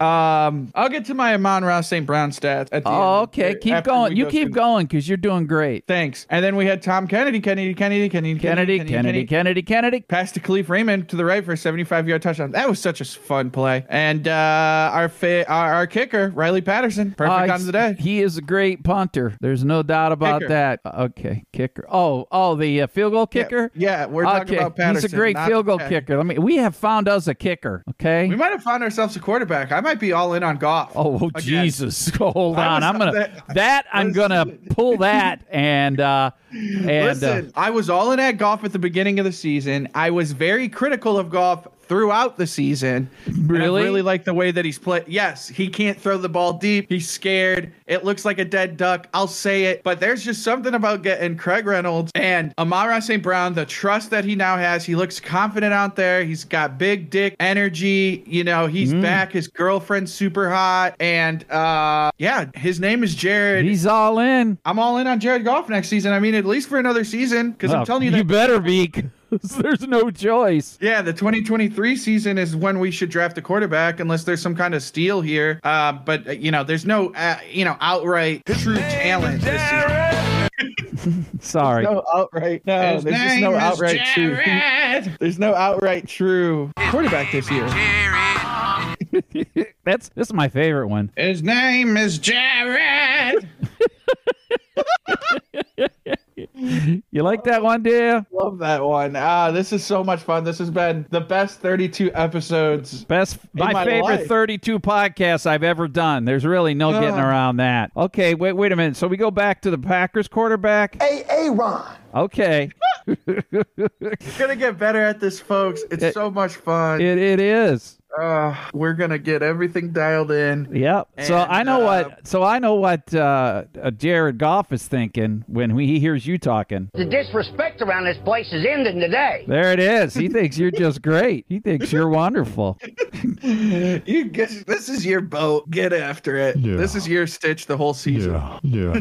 Um, 0.00 0.70
I'll 0.75 0.88
get 0.88 1.04
to 1.06 1.14
my 1.14 1.35
Amon 1.35 1.64
Ra 1.64 1.80
St. 1.80 2.06
Brown 2.06 2.30
stats 2.30 2.68
at 2.73 2.85
the 2.85 2.88
Oh, 2.90 3.20
end. 3.20 3.28
okay. 3.28 3.54
Keep 3.56 3.75
after 3.75 3.90
going. 3.90 4.16
You 4.16 4.25
go 4.25 4.30
keep 4.30 4.49
through- 4.49 4.54
going 4.54 4.87
because 4.87 5.08
you're 5.08 5.16
doing 5.16 5.46
great. 5.46 5.85
Thanks. 5.87 6.26
And 6.30 6.44
then 6.44 6.56
we 6.56 6.66
had 6.66 6.82
Tom 6.82 7.06
Kennedy, 7.08 7.40
Kennedy, 7.40 7.75
Kennedy, 7.75 8.08
Kennedy, 8.08 8.38
Kennedy, 8.38 8.38
Kennedy, 8.38 8.78
Kennedy, 8.78 9.25
Kennedy. 9.26 9.62
Kennedy. 9.62 10.00
Pass 10.02 10.32
to 10.32 10.40
Kalif 10.40 10.68
Raymond 10.68 11.08
to 11.11 11.16
the 11.16 11.25
right 11.25 11.44
for 11.44 11.52
a 11.52 11.56
75 11.56 12.08
yard 12.08 12.23
touchdown. 12.23 12.50
That 12.52 12.68
was 12.68 12.78
such 12.80 13.00
a 13.00 13.04
fun 13.04 13.50
play. 13.50 13.85
And 13.88 14.26
uh, 14.28 14.90
our, 14.92 15.08
fa- 15.08 15.49
our 15.50 15.75
our 15.75 15.87
kicker, 15.87 16.30
Riley 16.35 16.61
Patterson, 16.62 17.12
perfect 17.12 17.50
Uh, 17.50 17.54
on 17.54 17.66
the 17.66 17.73
day. 17.73 17.96
He 17.99 18.20
is 18.23 18.37
a 18.37 18.42
great 18.56 18.82
punter. 18.82 19.36
There's 19.40 19.64
no 19.64 19.82
doubt 19.82 20.12
about 20.12 20.40
Kicker. 20.40 20.48
that. 20.48 20.80
Uh, 20.84 21.04
Okay, 21.06 21.44
kicker. 21.52 21.86
Oh, 21.88 22.26
oh, 22.32 22.56
the 22.56 22.82
uh, 22.82 22.86
field 22.88 23.12
goal 23.12 23.26
kicker. 23.26 23.70
Yeah, 23.75 24.06
we're 24.06 24.25
talking 24.25 24.54
okay. 24.54 24.56
about 24.56 24.76
Patterson. 24.76 25.02
He's 25.08 25.12
a 25.12 25.16
great 25.16 25.38
field 25.38 25.66
goal 25.66 25.78
kicker. 25.78 26.16
Let 26.16 26.26
me. 26.26 26.38
We 26.38 26.56
have 26.56 26.75
found 26.75 27.06
us 27.06 27.28
a 27.28 27.34
kicker. 27.34 27.84
Okay. 27.90 28.26
We 28.26 28.34
might 28.34 28.50
have 28.50 28.62
found 28.62 28.82
ourselves 28.82 29.14
a 29.14 29.20
quarterback. 29.20 29.70
I 29.72 29.80
might 29.80 30.00
be 30.00 30.12
all 30.12 30.34
in 30.34 30.42
on 30.42 30.56
Goff. 30.56 30.92
Oh. 30.96 31.30
Jesus! 31.38 32.08
Hold 32.16 32.58
on, 32.58 32.82
I'm 32.82 32.98
gonna 32.98 33.12
that- 33.12 33.46
that 33.54 33.86
I'm 33.92 34.12
gonna 34.12 34.46
pull 34.70 34.96
that 34.98 35.44
and 35.50 36.00
uh 36.00 36.30
and 36.52 37.22
uh, 37.22 37.42
I 37.54 37.70
was 37.70 37.90
all 37.90 38.12
in 38.12 38.20
at 38.20 38.32
Goff 38.32 38.64
at 38.64 38.72
the 38.72 38.78
beginning 38.78 39.18
of 39.18 39.25
the 39.25 39.32
season. 39.32 39.88
I 39.94 40.10
was 40.10 40.32
very 40.32 40.68
critical 40.68 41.18
of 41.18 41.30
Goff 41.30 41.68
throughout 41.88 42.37
the 42.37 42.47
season. 42.47 43.09
Really? 43.47 43.81
I 43.83 43.85
really 43.85 44.02
like 44.02 44.25
the 44.25 44.35
way 44.35 44.50
that 44.50 44.64
he's 44.64 44.78
played. 44.78 45.05
Yes, 45.07 45.49
he 45.49 45.69
can't 45.69 45.99
throw 45.99 46.19
the 46.19 46.28
ball 46.28 46.55
deep. 46.55 46.87
He's 46.88 47.09
scared. 47.09 47.73
It 47.87 48.05
looks 48.05 48.25
like 48.25 48.38
a 48.38 48.45
dead 48.45 48.76
duck. 48.76 49.09
I'll 49.14 49.28
say 49.28 49.64
it. 49.66 49.83
But 49.83 50.00
there's 50.00 50.25
just 50.25 50.43
something 50.43 50.75
about 50.75 51.02
getting 51.02 51.37
Craig 51.37 51.66
Reynolds 51.66 52.11
and 52.14 52.52
Amon 52.59 52.88
Ra 52.88 52.99
St. 53.00 53.23
Brown, 53.23 53.55
the 53.55 53.64
trust 53.66 54.11
that 54.11 54.25
he 54.25 54.35
now 54.35 54.57
has. 54.57 54.85
He 54.85 54.97
looks 54.97 55.21
confident 55.21 55.73
out 55.73 55.97
there. 55.97 56.25
He's 56.25 56.45
got 56.45 56.78
big 56.78 57.11
dick 57.11 57.37
energy. 57.40 58.25
You 58.26 58.45
know, 58.45 58.66
he's 58.66 58.93
Mm. 58.93 59.02
back. 59.02 59.33
His 59.33 59.49
girlfriend's 59.49 60.12
super 60.12 60.50
hot. 60.50 60.95
And 61.00 61.49
uh 61.50 62.11
yeah, 62.19 62.47
his 62.55 62.81
name 62.81 63.02
is 63.05 63.14
Jared. 63.14 63.64
he's 63.64 63.87
all 63.87 64.19
in. 64.19 64.59
I'm 64.64 64.78
all 64.78 64.99
in 64.99 65.07
on 65.07 65.21
Jared 65.21 65.45
Goff 65.45 65.69
next 65.69 65.88
season. 65.88 66.12
I 66.12 66.21
mean, 66.21 66.35
at 66.35 66.45
least 66.47 66.69
for 66.69 66.78
another 66.78 67.05
season, 67.05 67.52
because 67.52 67.73
I'm 67.73 67.85
telling 67.85 68.02
you 68.05 68.11
that- 68.12 68.19
you 68.19 68.25
better 68.25 68.61
be. 68.61 68.93
'Cause 69.30 69.56
There's 69.62 69.83
no 69.83 70.11
choice. 70.11 70.78
yeah, 70.80 71.02
the 71.02 71.12
2023 71.12 71.97
season 71.97 72.38
is 72.38 72.54
when 72.56 72.78
we 72.78 72.90
should 72.90 73.11
draft 73.11 73.37
a 73.38 73.42
quarterback, 73.42 74.00
unless 74.00 74.25
there's 74.25 74.40
some 74.42 74.54
kind 74.54 74.75
of 74.75 74.83
steal 74.83 75.21
here. 75.21 75.61
Uh, 75.64 75.92
but 75.92 76.28
uh, 76.28 76.33
you 76.33 76.50
know, 76.50 76.64
there's 76.64 76.87
no 76.87 77.12
uh, 77.14 77.38
you 77.50 77.64
know 77.64 77.76
outright 77.80 78.42
true 78.47 78.76
talent 78.76 79.42
this 79.42 79.61
season. 79.62 81.26
Sorry. 81.40 81.85
No 81.85 82.02
outright. 82.14 82.62
No, 82.66 82.95
His 82.95 83.04
there's 83.04 83.16
just 83.16 83.40
no 83.40 83.52
is 83.52 83.62
outright 83.62 84.00
true. 84.14 84.37
There's 85.21 85.38
no 85.38 85.54
outright 85.54 86.09
true 86.09 86.73
quarterback 86.90 87.30
this 87.33 87.50
year. 87.50 87.66
That's 89.85 90.09
this 90.11 90.28
is 90.28 90.33
my 90.33 90.49
favorite 90.49 90.88
one. 90.88 91.11
His 91.16 91.42
name 91.42 91.97
is 91.99 92.18
Jared. 92.18 93.47
You 96.37 97.23
like 97.23 97.45
that 97.45 97.62
one, 97.62 97.83
dear? 97.83 98.26
Love 98.31 98.59
that 98.59 98.85
one. 98.85 99.16
Ah, 99.16 99.50
this 99.50 99.73
is 99.73 99.83
so 99.85 100.05
much 100.05 100.21
fun. 100.21 100.45
This 100.45 100.59
has 100.59 100.71
been 100.71 101.07
the 101.11 101.21
best 101.21 101.61
32 101.61 102.11
episodes. 102.12 103.05
Best, 103.05 103.38
my, 103.55 103.73
my 103.73 103.85
favorite 103.85 104.02
life. 104.05 104.26
32 104.26 104.78
podcasts 104.78 105.47
I've 105.47 105.62
ever 105.62 105.88
done. 105.88 106.25
There's 106.26 106.45
really 106.45 106.75
no 106.75 106.93
getting 106.93 107.19
Ah. 107.19 107.26
around 107.28 107.57
that. 107.57 107.90
Okay, 107.97 108.35
wait, 108.35 108.52
wait 108.52 108.71
a 108.73 108.76
minute. 108.76 108.97
So 108.97 109.07
we 109.09 109.16
go 109.16 109.31
back 109.31 109.62
to 109.62 109.71
the 109.71 109.78
Packers 109.78 110.28
quarterback. 110.28 111.00
Hey, 111.02 111.25
hey, 111.28 111.49
Ron. 111.50 111.97
Okay, 112.14 112.71
We're 113.07 113.43
gonna 114.38 114.57
get 114.57 114.78
better 114.78 115.00
at 115.02 115.21
this, 115.21 115.38
folks. 115.40 115.83
It's 115.90 116.02
It- 116.02 116.14
so 116.14 116.31
much 116.31 116.57
fun. 116.57 117.00
it 117.00 117.19
it 117.19 117.40
is. 117.40 117.99
Uh, 118.18 118.54
we're 118.72 118.94
gonna 118.94 119.18
get 119.18 119.42
everything 119.42 119.92
dialed 119.92 120.30
in. 120.30 120.68
Yep. 120.75 121.08
so 121.25 121.36
I 121.36 121.62
know 121.62 121.82
uh, 121.82 122.04
what. 122.08 122.26
So 122.26 122.42
I 122.42 122.58
know 122.58 122.75
what 122.75 123.12
uh, 123.14 123.64
uh, 123.82 123.90
Jared 123.90 124.38
Goff 124.38 124.72
is 124.72 124.86
thinking 124.88 125.44
when 125.48 125.76
he 125.78 125.98
hears 125.98 126.26
you 126.26 126.38
talking. 126.38 126.88
The 126.94 127.04
disrespect 127.04 127.82
around 127.82 128.04
this 128.04 128.16
place 128.25 128.52
is 128.52 128.64
ending 128.64 129.00
today. 129.00 129.44
There 129.46 129.72
it 129.72 129.80
is. 129.80 130.14
He 130.14 130.28
thinks 130.28 130.56
you're 130.56 130.70
just 130.70 131.02
great. 131.02 131.44
He 131.48 131.58
thinks 131.60 131.92
you're 131.92 132.08
wonderful. 132.08 132.78
You 133.42 134.25
guess 134.26 134.62
this 134.64 134.88
is 134.88 135.04
your 135.06 135.20
boat. 135.20 135.70
Get 135.70 135.92
after 135.92 136.36
it. 136.36 136.56
Yeah. 136.56 136.76
This 136.76 136.94
is 136.94 137.06
your 137.08 137.26
stitch 137.26 137.66
the 137.66 137.76
whole 137.76 137.94
season. 137.94 138.32
Yeah, 138.32 138.58
yeah. 138.62 139.00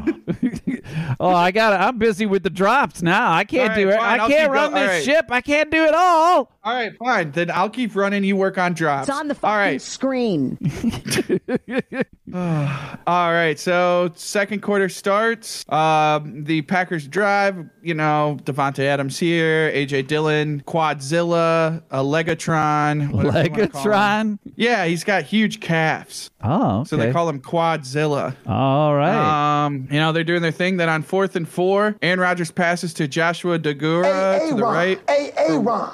Oh, 1.19 1.29
I 1.33 1.51
got. 1.51 1.71
to 1.71 1.77
I'm 1.77 1.97
busy 1.97 2.25
with 2.25 2.43
the 2.43 2.50
drops 2.50 3.01
now. 3.01 3.31
I 3.31 3.43
can't 3.43 3.71
All 3.71 3.75
do 3.75 3.89
it. 3.89 3.97
fine, 3.97 4.19
I 4.19 4.27
can't 4.27 4.51
run 4.51 4.71
going. 4.71 4.83
this 4.83 4.89
All 4.89 4.95
right. 4.95 5.03
ship. 5.03 5.25
I 5.29 5.41
can't 5.41 5.71
do 5.71 5.83
it 5.83 5.93
all. 5.95 6.51
All 6.65 6.74
right, 6.74 6.98
fine. 6.98 7.29
Then 7.31 7.51
I'll 7.51 7.69
keep 7.69 7.95
running. 7.95 8.24
You 8.24 8.36
work 8.36 8.57
on 8.57 8.74
drops. 8.74 9.07
It's 9.07 9.15
on 9.15 9.27
the 9.27 9.36
fucking 9.36 9.55
right. 9.55 9.79
screen. 9.81 10.57
All 12.34 13.31
right, 13.31 13.57
so 13.60 14.12
second 14.15 14.62
quarter 14.63 14.89
starts. 14.89 15.63
Um, 15.72 16.43
the 16.43 16.63
Packers 16.63 17.07
drive. 17.07 17.69
You 17.84 17.93
know, 17.93 18.38
Davante 18.43 18.79
Adams 18.79 19.19
here, 19.19 19.72
AJ 19.72 20.07
Dillon, 20.07 20.63
Quadzilla, 20.65 21.84
a 21.91 22.00
Legatron, 22.00 23.12
whatever 23.12 23.43
you 23.43 23.51
wanna 23.51 23.67
call 23.67 23.84
him. 23.84 23.91
Legatron. 23.91 24.39
Yeah, 24.55 24.86
he's 24.86 25.03
got 25.03 25.24
huge 25.24 25.60
calves, 25.60 26.31
Oh, 26.43 26.79
okay. 26.79 26.88
so 26.89 26.98
they 26.98 27.12
call 27.12 27.29
him 27.29 27.41
Quadzilla. 27.41 28.36
all 28.48 28.95
right. 28.95 29.65
Um, 29.65 29.88
you 29.91 30.00
know, 30.00 30.12
they're 30.13 30.24
doing 30.24 30.41
their 30.41 30.51
thing. 30.51 30.77
Then 30.77 30.89
on 30.89 31.03
fourth 31.03 31.36
and 31.36 31.48
four, 31.48 31.95
Aaron 32.01 32.19
Rodgers 32.19 32.50
passes 32.50 32.91
to 32.95 33.07
Josiah 33.07 33.60
Deguara 33.60 34.39
hey, 34.39 34.50
to 34.50 34.55
the 34.55 34.63
Ron. 34.63 34.74
right 34.74 35.00
Hey, 35.07 35.31
hey, 35.38 35.57
Ron. 35.60 35.91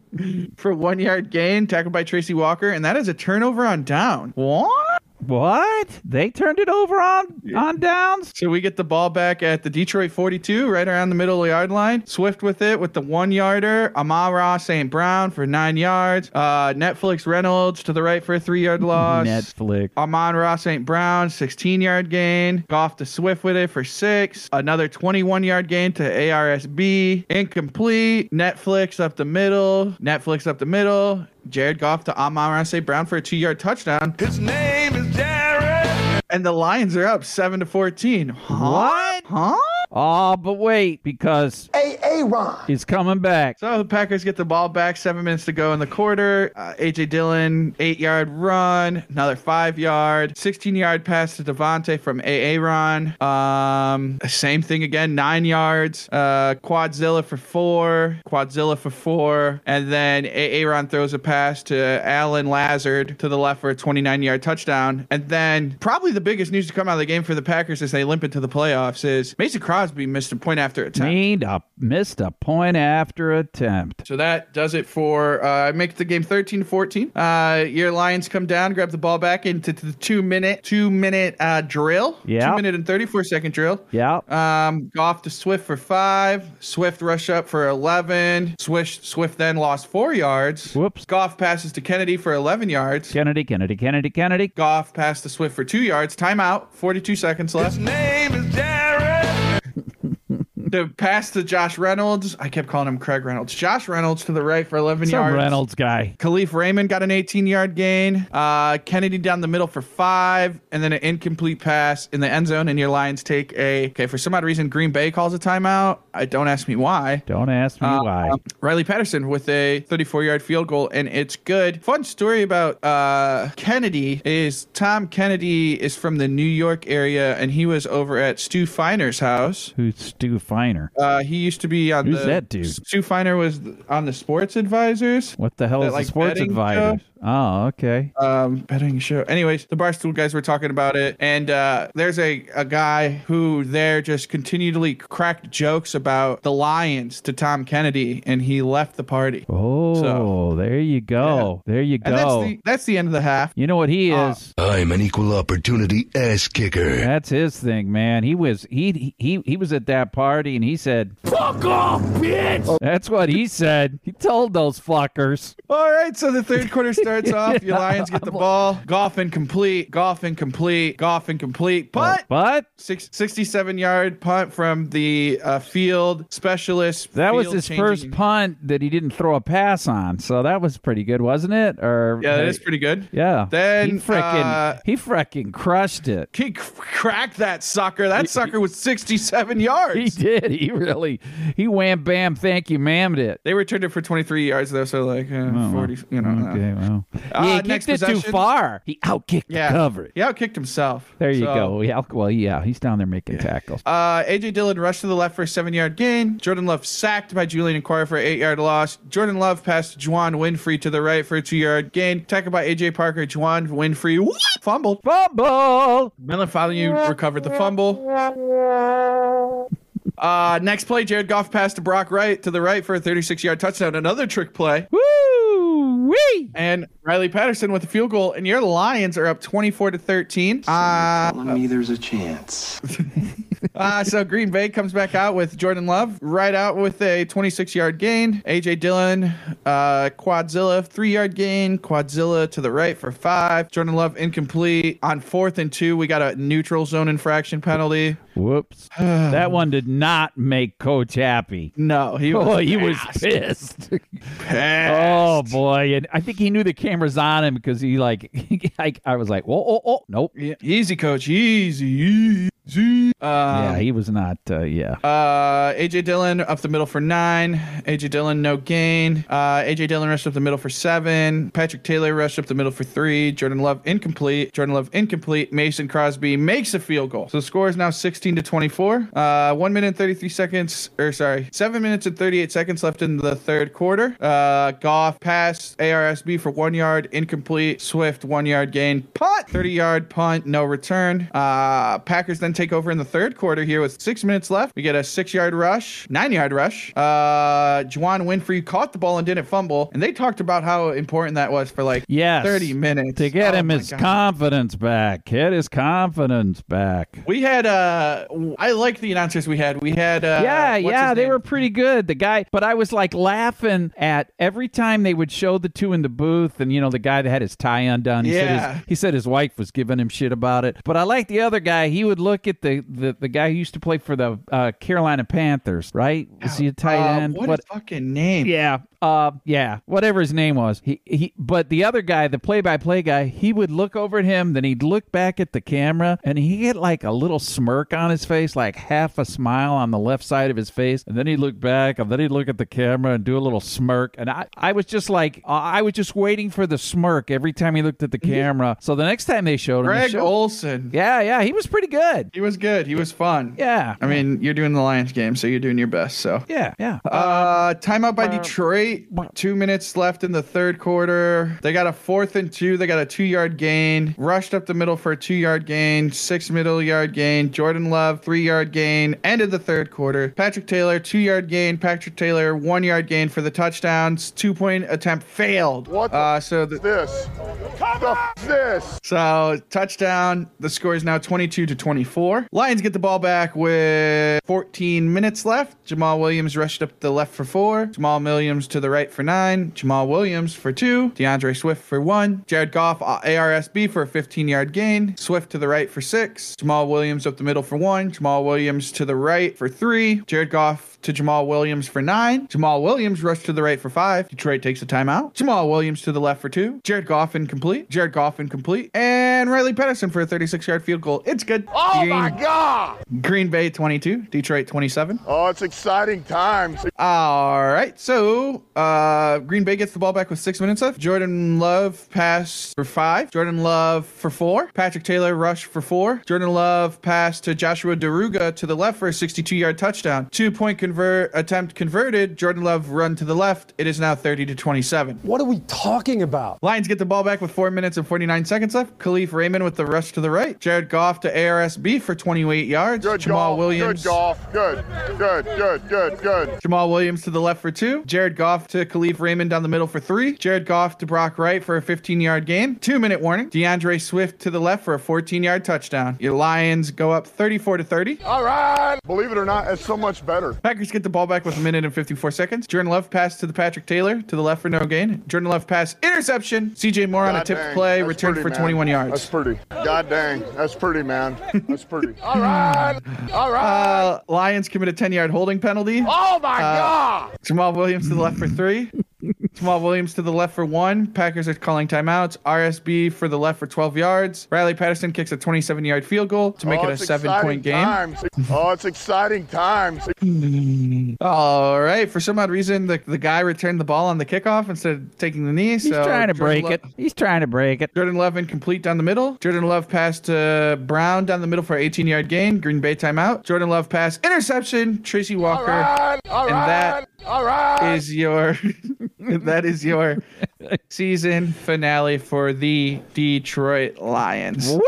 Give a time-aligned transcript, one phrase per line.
[0.56, 4.32] for one yard gain, tackled by Tracy Walker, and that is a turnover on down.
[4.34, 4.87] What?
[5.26, 5.88] What?
[6.04, 8.32] They turned it over on on downs.
[8.34, 11.46] So we get the ball back at the Detroit 42, right around the middle of
[11.46, 12.06] the yard line.
[12.06, 13.92] Swift with it with the one yarder.
[13.96, 14.90] Amon Ra St.
[14.90, 16.30] Brown for nine yards.
[16.34, 19.26] Uh, Netflix Reynolds to the right for a three yard loss.
[19.26, 19.90] Netflix.
[19.96, 20.84] Amon Ra St.
[20.84, 22.64] Brown, 16 yard gain.
[22.68, 24.48] Goff to Swift with it for six.
[24.52, 27.24] Another 21 yard gain to ARSB.
[27.30, 28.30] Incomplete.
[28.30, 29.94] Netflix up the middle.
[30.00, 31.26] Netflix up the middle.
[31.48, 32.84] Jared Goff to Amon Ra St.
[32.84, 34.14] Brown for a two yard touchdown.
[34.18, 36.22] His name is Jared.
[36.30, 38.28] And the Lions are up 7 to 14.
[38.28, 38.70] Huh?
[38.70, 39.24] What?
[39.24, 39.56] Huh?
[39.90, 42.58] Oh, but wait, because Hey, hey, Ron.
[42.66, 43.58] he's coming back.
[43.58, 44.96] So the Packers get the ball back.
[44.98, 46.52] Seven minutes to go in the quarter.
[46.54, 52.20] Uh, AJ Dillon, eight yard run, another five yard, 16 yard pass to Davante from
[52.20, 53.16] AA run.
[53.22, 56.08] Um, same thing again, nine yards.
[56.12, 62.00] Uh, Quadzilla for four, Quadzilla for four, and then AA run throws a pass to
[62.06, 65.06] Allen Lazard to the left for a 29 yard touchdown.
[65.10, 67.80] And then probably the biggest news to come out of the game for the Packers
[67.80, 71.04] as they limp into the playoffs is Mason Crosby missed a point after attempt.
[71.12, 74.06] Made a missed a point after attempt.
[74.06, 77.12] So that does it for uh make the game 13 14.
[77.16, 81.36] Uh your Lions come down, grab the ball back into the 2 minute 2 minute
[81.40, 82.18] uh drill.
[82.24, 82.50] Yeah.
[82.50, 83.80] 2 minute and 34 second drill.
[83.90, 84.20] Yeah.
[84.28, 88.56] Um Goff to Swift for 5, Swift rush up for 11.
[88.58, 90.74] Swift Swift then lost 4 yards.
[90.74, 91.04] Whoops.
[91.04, 93.12] Goff passes to Kennedy for 11 yards.
[93.12, 94.48] Kennedy, Kennedy, Kennedy, Kennedy.
[94.48, 96.16] Goff passed to Swift for 2 yards.
[96.16, 96.72] Timeout.
[96.72, 97.76] 42 seconds left.
[97.76, 98.77] His name is Jared.
[100.70, 102.36] The pass to Josh Reynolds.
[102.38, 103.54] I kept calling him Craig Reynolds.
[103.54, 105.34] Josh Reynolds to the right for 11 Some yards.
[105.36, 106.14] Reynolds guy.
[106.18, 108.26] Kalif Raymond got an 18 yard gain.
[108.32, 112.46] Uh, Kennedy down the middle for five, and then an incomplete pass in the end
[112.48, 112.68] zone.
[112.68, 114.68] And your Lions take a okay for some odd reason.
[114.68, 116.00] Green Bay calls a timeout.
[116.12, 117.22] I don't ask me why.
[117.26, 118.28] Don't ask me Uh, why.
[118.30, 121.82] um, Riley Patterson with a 34 yard field goal, and it's good.
[121.82, 127.52] Fun story about uh, Kennedy is Tom Kennedy is from the New York area, and
[127.52, 129.72] he was over at Stu Feiner's house.
[129.76, 130.57] Who's Stu Feiner?
[130.96, 132.66] Uh, he used to be on Who's the that dude?
[132.66, 135.34] Stu Feiner was on the Sports Advisors.
[135.34, 137.00] What the hell That, is like, the sports advisor?
[137.22, 138.12] Oh, okay.
[138.16, 142.44] um betting show anyways the barstool guys were talking about it and uh there's a
[142.54, 148.42] a guy who there just continually cracked jokes about the lions to tom kennedy and
[148.42, 151.62] he left the party Oh, So- there you go.
[151.66, 152.42] There you and that's go.
[152.44, 154.54] the that's the end of the half You know what he Uh, is?
[154.58, 156.96] I'm an equal opportunity ass kicker.
[156.96, 158.22] That's his thing, man.
[158.24, 162.78] He was he he he was at that party and he said, "Fuck off, bitch."
[162.80, 163.98] That's what he said.
[164.02, 165.54] He told those fuckers.
[165.70, 169.90] all right so the third quarter starts off your lions get the ball Goff incomplete
[169.90, 177.12] Goff incomplete Goff incomplete but But six, 67 yard punt from the uh, field specialist
[177.14, 180.18] that was field his changing- first punt that he didn't throw a pass on.
[180.18, 181.78] So that was pretty good, wasn't it?
[181.82, 183.46] Or yeah that is pretty good Yeah.
[183.50, 186.28] Then, he frickin' uh, he frickin' crushed it.
[186.34, 188.08] He c- cracked that sucker.
[188.08, 189.98] That sucker was 67 yards.
[189.98, 190.50] He did.
[190.50, 191.20] He really
[191.56, 193.40] he wham bam thank you mammed it.
[193.44, 196.46] They returned it for 23 yards though, so like uh, Oh, 40, you know.
[196.46, 196.97] uh, Okay, well.
[197.14, 197.20] Know.
[197.32, 198.82] Uh, yeah, he kicked it too far.
[198.86, 199.72] He outkicked Yeah.
[199.72, 200.12] the coverage.
[200.14, 201.14] He outkicked himself.
[201.18, 201.80] There you So, go.
[201.82, 203.82] Yeah, well, yeah, he's down there making tackles.
[203.86, 206.38] Uh, AJ Dillon rushed to the left for a seven yard gain.
[206.38, 208.98] Jordan Love sacked by Julian Okwara for an eight yard loss.
[209.08, 212.24] Jordan Love passed Juwann Winfree to the right for a two yard gain.
[212.24, 213.26] Tackled by AJ Parker.
[213.26, 215.00] Juwann Winfree whoop, fumbled.
[215.04, 216.12] Fumble.
[216.18, 216.72] Melon Follow
[217.08, 218.04] recovered the fumble.
[220.18, 223.44] Uh, next play, Jared Goff passed to Brock Wright to the right for a 36
[223.44, 223.94] yard touchdown.
[223.94, 224.88] Another trick play.
[224.90, 224.98] Woo
[226.08, 226.50] wee.
[226.54, 228.32] And Riley Patterson with a field goal.
[228.32, 230.64] And your Lions are up 24 to 13.
[230.66, 232.80] Uh, telling me there's a chance.
[233.74, 237.74] Uh, so Green Bay comes back out with Jordan Love, right out with a 26
[237.74, 238.42] yard gain.
[238.42, 239.24] AJ Dillon,
[239.66, 241.78] uh, Quadzilla, three yard gain.
[241.78, 243.70] Quadzilla to the right for five.
[243.70, 244.98] Jordan Love incomplete.
[245.02, 248.16] On fourth and two, we got a neutral zone infraction penalty.
[248.38, 248.88] Whoops.
[248.98, 251.72] that one did not make Coach happy.
[251.76, 252.46] No, he was.
[252.46, 253.90] Oh, he was pissed.
[254.38, 254.50] pissed.
[254.50, 258.30] Oh boy, and I think he knew the cameras on him because he like,
[258.78, 260.32] I, I was like, oh, oh, oh, nope.
[260.36, 261.28] Yeah, easy, coach.
[261.28, 262.50] Easy, easy.
[263.20, 264.38] Um, yeah, he was not.
[264.48, 264.92] Uh, yeah.
[265.02, 267.56] Uh, AJ Dillon up the middle for nine.
[267.86, 269.24] AJ Dillon no gain.
[269.28, 271.50] Uh, AJ Dillon rushed up the middle for seven.
[271.50, 273.32] Patrick Taylor rushed up the middle for three.
[273.32, 274.52] Jordan Love incomplete.
[274.52, 275.52] Jordan Love incomplete.
[275.52, 277.28] Mason Crosby makes a field goal.
[277.28, 277.90] So the score is now
[278.28, 279.08] 16 to 24.
[279.14, 283.16] Uh, one minute and 33 seconds, or sorry, seven minutes and 38 seconds left in
[283.16, 284.14] the third quarter.
[284.20, 287.80] Uh, Goff pass ARSB for one yard, incomplete.
[287.80, 289.02] Swift one yard gain.
[289.14, 291.28] Punt, 30 yard punt, no return.
[291.32, 294.76] Uh, Packers then take over in the third quarter here with six minutes left.
[294.76, 296.92] We get a six yard rush, nine yard rush.
[296.96, 301.34] Uh, Juwann Winfree caught the ball and didn't fumble, and they talked about how important
[301.36, 302.44] that was for like Yes.
[302.44, 304.00] 30 minutes To get Oh him his God.
[304.00, 305.24] confidence back.
[305.24, 307.18] Get his confidence back.
[307.26, 308.17] We had uh,
[308.58, 309.80] I like the announcers we had.
[309.82, 311.30] We had uh, yeah, yeah, they name?
[311.30, 312.06] were pretty good.
[312.06, 315.92] The guy, but I was like laughing at every time they would show the two
[315.92, 318.24] in the booth, and you know the guy that had his tie undone.
[318.24, 318.72] He said Yeah.
[318.74, 320.76] his, he said his wife was giving him shit about it.
[320.84, 321.88] But I like the other guy.
[321.88, 324.72] He would look at the the, the guy who used to play for the uh,
[324.80, 326.28] Carolina Panthers, right?
[326.42, 327.36] Is he a tight Uh, end?
[327.36, 328.46] what his fucking name?
[328.46, 328.78] Yeah.
[329.00, 330.82] Uh yeah, whatever his name was.
[330.84, 334.54] He he but the other guy, the play-by-play guy, he would look over at him,
[334.54, 338.10] then he'd look back at the camera and he had like a little smirk on
[338.10, 341.26] his face, like half a smile on the left side of his face, and then
[341.28, 344.16] he'd look back and then he'd look at the camera and do a little smirk.
[344.18, 347.52] And I I was just like uh, I was just waiting for the smirk every
[347.52, 348.76] time he looked at the camera.
[348.80, 350.90] So the next time they showed him, they Greg showed- Olsen.
[350.92, 352.30] Yeah, yeah, he was pretty good.
[352.34, 352.88] He was good.
[352.88, 353.54] He was fun.
[353.58, 353.94] Yeah.
[354.00, 356.18] I mean, you're doing the Lions game, so you're doing your best.
[356.18, 356.98] So Yeah, yeah.
[357.04, 358.87] Uh, timeout by Detroit.
[359.34, 361.58] Two minutes left in the third quarter.
[361.62, 362.76] They got a fourth and two.
[362.76, 364.14] They got a two yard gain.
[364.18, 366.10] Rushed up the middle for a two yard gain.
[366.10, 367.50] Six middle yard gain.
[367.52, 369.16] Jordan Love, three yard gain.
[369.24, 370.30] Ended the third quarter.
[370.30, 371.76] Patrick Taylor, two yard gain.
[371.78, 374.30] Patrick Taylor, one yard gain for the touchdowns.
[374.32, 375.88] Two point attempt failed.
[375.88, 377.28] What the Uh, so the, This.
[378.00, 378.98] The f- this.
[379.04, 380.50] so touchdown.
[380.60, 382.48] The score is now 22 to 24.
[382.52, 385.76] Lions get the ball back with 14 minutes left.
[385.86, 387.86] Jamaal Williams rushed up the left for four.
[387.86, 389.72] Jamaal Williams to the right for nine.
[389.72, 391.10] Jamaal Williams for two.
[391.10, 392.44] DeAndre Swift for one.
[392.46, 395.16] Jared Goff uh, ARSB for a 15 yard gain.
[395.16, 396.54] Swift to the right for six.
[396.56, 398.10] Jamaal Williams up the middle for one.
[398.10, 400.22] Jamaal Williams to the right for three.
[400.26, 402.46] Jared Goff to Jamaal Williams for nine.
[402.48, 404.28] Jamaal Williams rushed to the right for five.
[404.28, 405.34] Detroit takes a timeout.
[405.34, 406.80] Jamaal Williams to the left for two.
[406.84, 407.88] Jared Goff incomplete.
[407.90, 408.90] Jared Goff incomplete.
[408.94, 411.22] And Riley Patterson for a 36 yard field goal.
[411.26, 411.68] It's good.
[411.74, 413.02] Oh Green, my God.
[413.22, 415.20] Green Bay 22, Detroit 27.
[415.26, 416.84] Oh, it's exciting times.
[416.98, 417.98] All right.
[417.98, 420.98] So uh, Green Bay gets the ball back with six minutes left.
[420.98, 423.30] Jordan Love pass for five.
[423.30, 424.70] Jordan Love for four.
[424.74, 426.22] Patrick Taylor rush for four.
[426.26, 430.28] Jordan Love pass to Josiah Deguara to the left for a 62 yard touchdown.
[430.30, 432.38] Two point convert attempt converted.
[432.38, 433.74] Jordan Love run to the left.
[433.76, 435.18] It is now 30 to 27.
[435.22, 436.62] What are we talking about?
[436.62, 438.98] Lions get the ball back with four minutes and 49 seconds left.
[438.98, 440.58] Kalif Raymond with the rush to the right.
[440.60, 443.04] Jared Goff to ARSB for 28 yards.
[443.04, 443.58] Good Jamaal Goff.
[443.58, 444.02] Williams.
[444.02, 444.52] Good Goff.
[444.52, 444.84] Good.
[445.18, 445.44] Good.
[445.44, 445.88] Good.
[445.88, 446.18] Good.
[446.20, 446.48] Good.
[446.60, 448.02] Jamaal Williams to the left for two.
[448.06, 450.36] Jared Goff to Kalif Raymond down the middle for three.
[450.38, 452.76] Jared Goff to Brock Wright for a 15 yard game.
[452.76, 453.50] Two minute warning.
[453.50, 456.16] DeAndre Swift to the left for a 14 yard touchdown.
[456.18, 458.22] Your Lions go up 34 to 30.
[458.22, 458.98] All right.
[459.06, 460.54] Believe it or not, it's so much better.
[460.78, 462.64] Packers get the ball back with a minute and 54 seconds.
[462.68, 465.24] Jordan Love pass to the Patrick Taylor to the left for no gain.
[465.26, 466.70] Jordan Love pass interception.
[466.70, 468.86] CJ Moore on a tipped dang, play, that's returned pretty, for man.
[468.86, 469.58] 21 That's pretty.
[469.70, 470.44] God dang.
[470.54, 471.36] That's pretty, man.
[471.68, 472.14] That's pretty.
[472.22, 472.96] All right.
[473.32, 473.60] All right.
[473.60, 476.04] Uh, Lions commit a 10 yard holding penalty.
[476.06, 477.36] oh my God.
[477.42, 478.92] Jamaal Williams to the left for three.
[479.22, 481.06] Jamaal Williams to the left for one.
[481.08, 482.36] Packers are calling timeouts.
[482.46, 484.46] RSB for the left for 12 yards.
[484.50, 487.62] Riley Patterson kicks a 27 yard field goal to make oh, it a seven point
[487.62, 487.84] game.
[487.84, 488.24] Times.
[488.48, 490.08] Oh, it's exciting times.
[491.20, 492.08] All right.
[492.08, 495.18] For some odd reason, the, the guy returned the ball on the kickoff instead of
[495.18, 495.70] taking the knee.
[495.70, 496.84] He's so trying to Jordan break Lo- it.
[496.96, 497.92] He's trying to break it.
[497.94, 499.36] Jordan Love incomplete down the middle.
[499.38, 502.60] Jordan Love pass to Brown down the middle for 18 yard gain.
[502.60, 503.42] Green Bay timeout.
[503.42, 505.02] Jordan Love pass interception.
[505.02, 507.94] Tracy Walker right, all And right, that all right.
[507.94, 508.58] is your
[509.18, 510.18] that is your
[510.88, 514.70] season finale for the Detroit Lions.
[514.70, 514.80] Woo!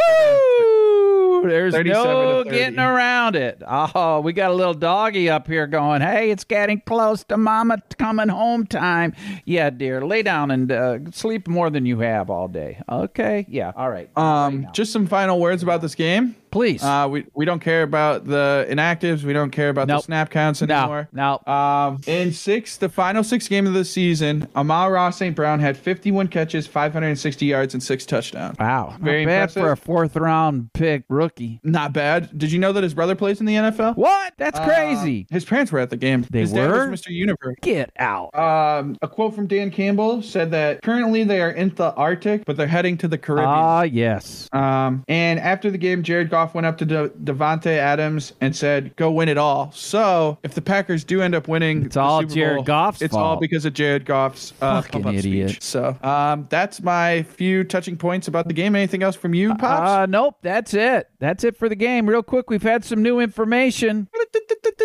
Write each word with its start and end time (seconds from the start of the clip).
There's 1.43 1.73
37 1.73 1.87
no 1.87 2.45
to 2.45 2.45
30. 2.45 2.57
getting 2.57 2.79
around 2.79 3.35
it. 3.35 3.63
Oh, 3.67 4.21
we 4.21 4.35
got 4.35 4.51
a 4.51 4.55
little 4.55 4.75
doggy 4.75 5.31
up 5.31 5.47
here 5.47 5.67
going, 5.67 6.03
hey, 6.03 6.31
it's 6.31 6.45
getting 6.45 6.83
close 6.83 7.25
to 7.25 7.39
mama 7.39 7.79
coming 7.99 8.29
home 8.29 8.67
time. 8.67 9.15
Yeah, 9.47 9.71
dear, 9.71 10.05
lay 10.05 10.23
down 10.23 10.51
and 10.51 10.71
uh, 10.71 10.99
sleep 11.13 11.49
more 11.49 11.71
than 11.71 11.87
you 11.87 12.01
have 12.01 12.29
all 12.29 12.47
day. 12.49 12.83
Okay, 12.91 13.47
yeah, 13.49 13.73
all 13.75 13.89
right. 13.89 14.11
Um, 14.19 14.69
just 14.73 14.93
some 14.93 15.07
final 15.07 15.41
words 15.41 15.63
about 15.63 15.81
this 15.81 15.95
game. 15.95 16.37
Please. 16.51 16.83
Uh, 16.83 17.09
we 17.11 17.27
we 17.35 17.45
don't 17.45 17.61
care 17.61 17.83
about 17.83 18.27
the 18.27 18.67
inactives. 18.69 19.23
We 19.23 19.33
don't 19.33 19.51
care 19.51 19.69
about 19.69 19.89
Nope. 19.89 20.01
the 20.01 20.05
snap 20.07 20.31
counts 20.31 20.63
anymore. 20.63 21.09
no. 21.13 21.41
Um, 21.47 22.01
in 22.07 22.33
six, 22.33 22.77
the 22.77 22.89
final 22.89 23.23
six 23.25 23.49
game 23.49 23.67
of 23.67 23.73
the 23.75 23.85
season, 23.85 24.49
Amon 24.57 24.91
Ra 24.93 25.11
St. 25.11 25.35
Brown 25.37 25.61
had 25.61 25.77
51 25.77 26.29
catches, 26.29 26.67
560 26.67 27.47
yards, 27.47 27.75
and 27.75 27.83
six 27.83 28.05
touchdowns. 28.07 28.59
wow. 28.59 28.97
very 29.01 29.25
Not 29.25 29.31
bad 29.31 29.53
for 29.53 29.73
a 29.73 29.77
fourth 29.77 30.17
round 30.17 30.73
pick 30.73 31.05
rookie. 31.09 31.61
Not 31.63 31.93
bad. 31.93 32.37
Did 32.37 32.53
you 32.53 32.59
know 32.59 32.73
that 32.73 32.83
his 32.83 32.95
brother 32.95 33.15
plays 33.15 33.41
in 33.41 33.47
the 33.47 33.55
NFL? 33.55 33.97
What? 33.97 34.33
That's 34.37 34.59
crazy. 34.61 35.27
His 35.31 35.45
parents 35.45 35.71
were 35.73 35.79
at 35.79 35.91
the 35.91 35.97
game. 35.97 36.27
They 36.31 36.41
his 36.41 36.53
were? 36.53 36.87
Mr. 36.89 37.09
Universe. 37.09 37.57
Get 37.63 37.91
out. 37.99 38.35
Um, 38.35 38.97
a 39.03 39.09
quote 39.09 39.35
from 39.35 39.47
Dan 39.47 39.71
Campbell 39.71 40.23
said 40.23 40.51
that 40.53 40.83
currently 40.83 41.25
they 41.25 41.41
are 41.41 41.51
in 41.51 41.75
the 41.75 41.93
Arctic, 41.95 42.45
but 42.45 42.57
they're 42.57 42.67
heading 42.67 42.97
to 42.99 43.09
the 43.09 43.19
Caribbean. 43.19 43.49
Ah, 43.49 43.83
yes. 43.83 44.49
Um, 44.53 45.05
and 45.09 45.39
after 45.39 45.71
the 45.71 45.79
game, 45.79 46.03
Jared 46.03 46.31
Goff 46.31 46.40
went 46.55 46.67
up 46.67 46.79
to 46.79 46.85
De- 46.85 47.09
Davante 47.11 47.67
Adams 47.77 48.33
and 48.41 48.55
said, 48.55 48.95
"Go 48.97 49.11
win 49.11 49.29
it 49.29 49.39
all." 49.39 49.71
So 49.73 50.39
if 50.43 50.55
the 50.55 50.63
Packers 50.63 51.05
do 51.05 51.21
end 51.23 51.35
up 51.35 51.49
winning, 51.49 51.85
It's 51.87 51.97
all 51.97 52.21
Super 52.23 52.35
Jared 52.35 52.57
Bowl, 52.57 52.65
Goff's 52.65 53.03
It's 53.03 53.15
all 53.15 53.37
because 53.37 53.65
of 53.65 53.75
Jared 53.75 54.05
Goff's 54.05 54.53
uh, 54.61 54.83
Fucking 54.83 55.15
idiot. 55.15 55.51
speech. 55.51 55.63
So 55.63 55.97
um, 56.03 56.47
that's 56.51 56.83
my 56.83 57.23
few 57.23 57.65
touching 57.65 57.97
points 57.97 58.29
about 58.29 58.49
the 58.49 58.55
game. 58.55 58.75
Anything 58.77 59.03
else 59.03 59.17
from 59.17 59.35
you, 59.35 59.55
pops? 59.55 59.91
Uh, 59.91 60.07
nope, 60.07 60.37
that's 60.43 60.75
it. 60.75 61.09
That's 61.19 61.45
it 61.45 61.57
for 61.57 61.69
the 61.69 61.77
game. 61.77 62.09
Real 62.09 62.23
quick, 62.23 62.51
we've 62.51 62.63
had 62.63 62.85
some 62.85 63.03
new 63.03 63.21
information. 63.21 64.09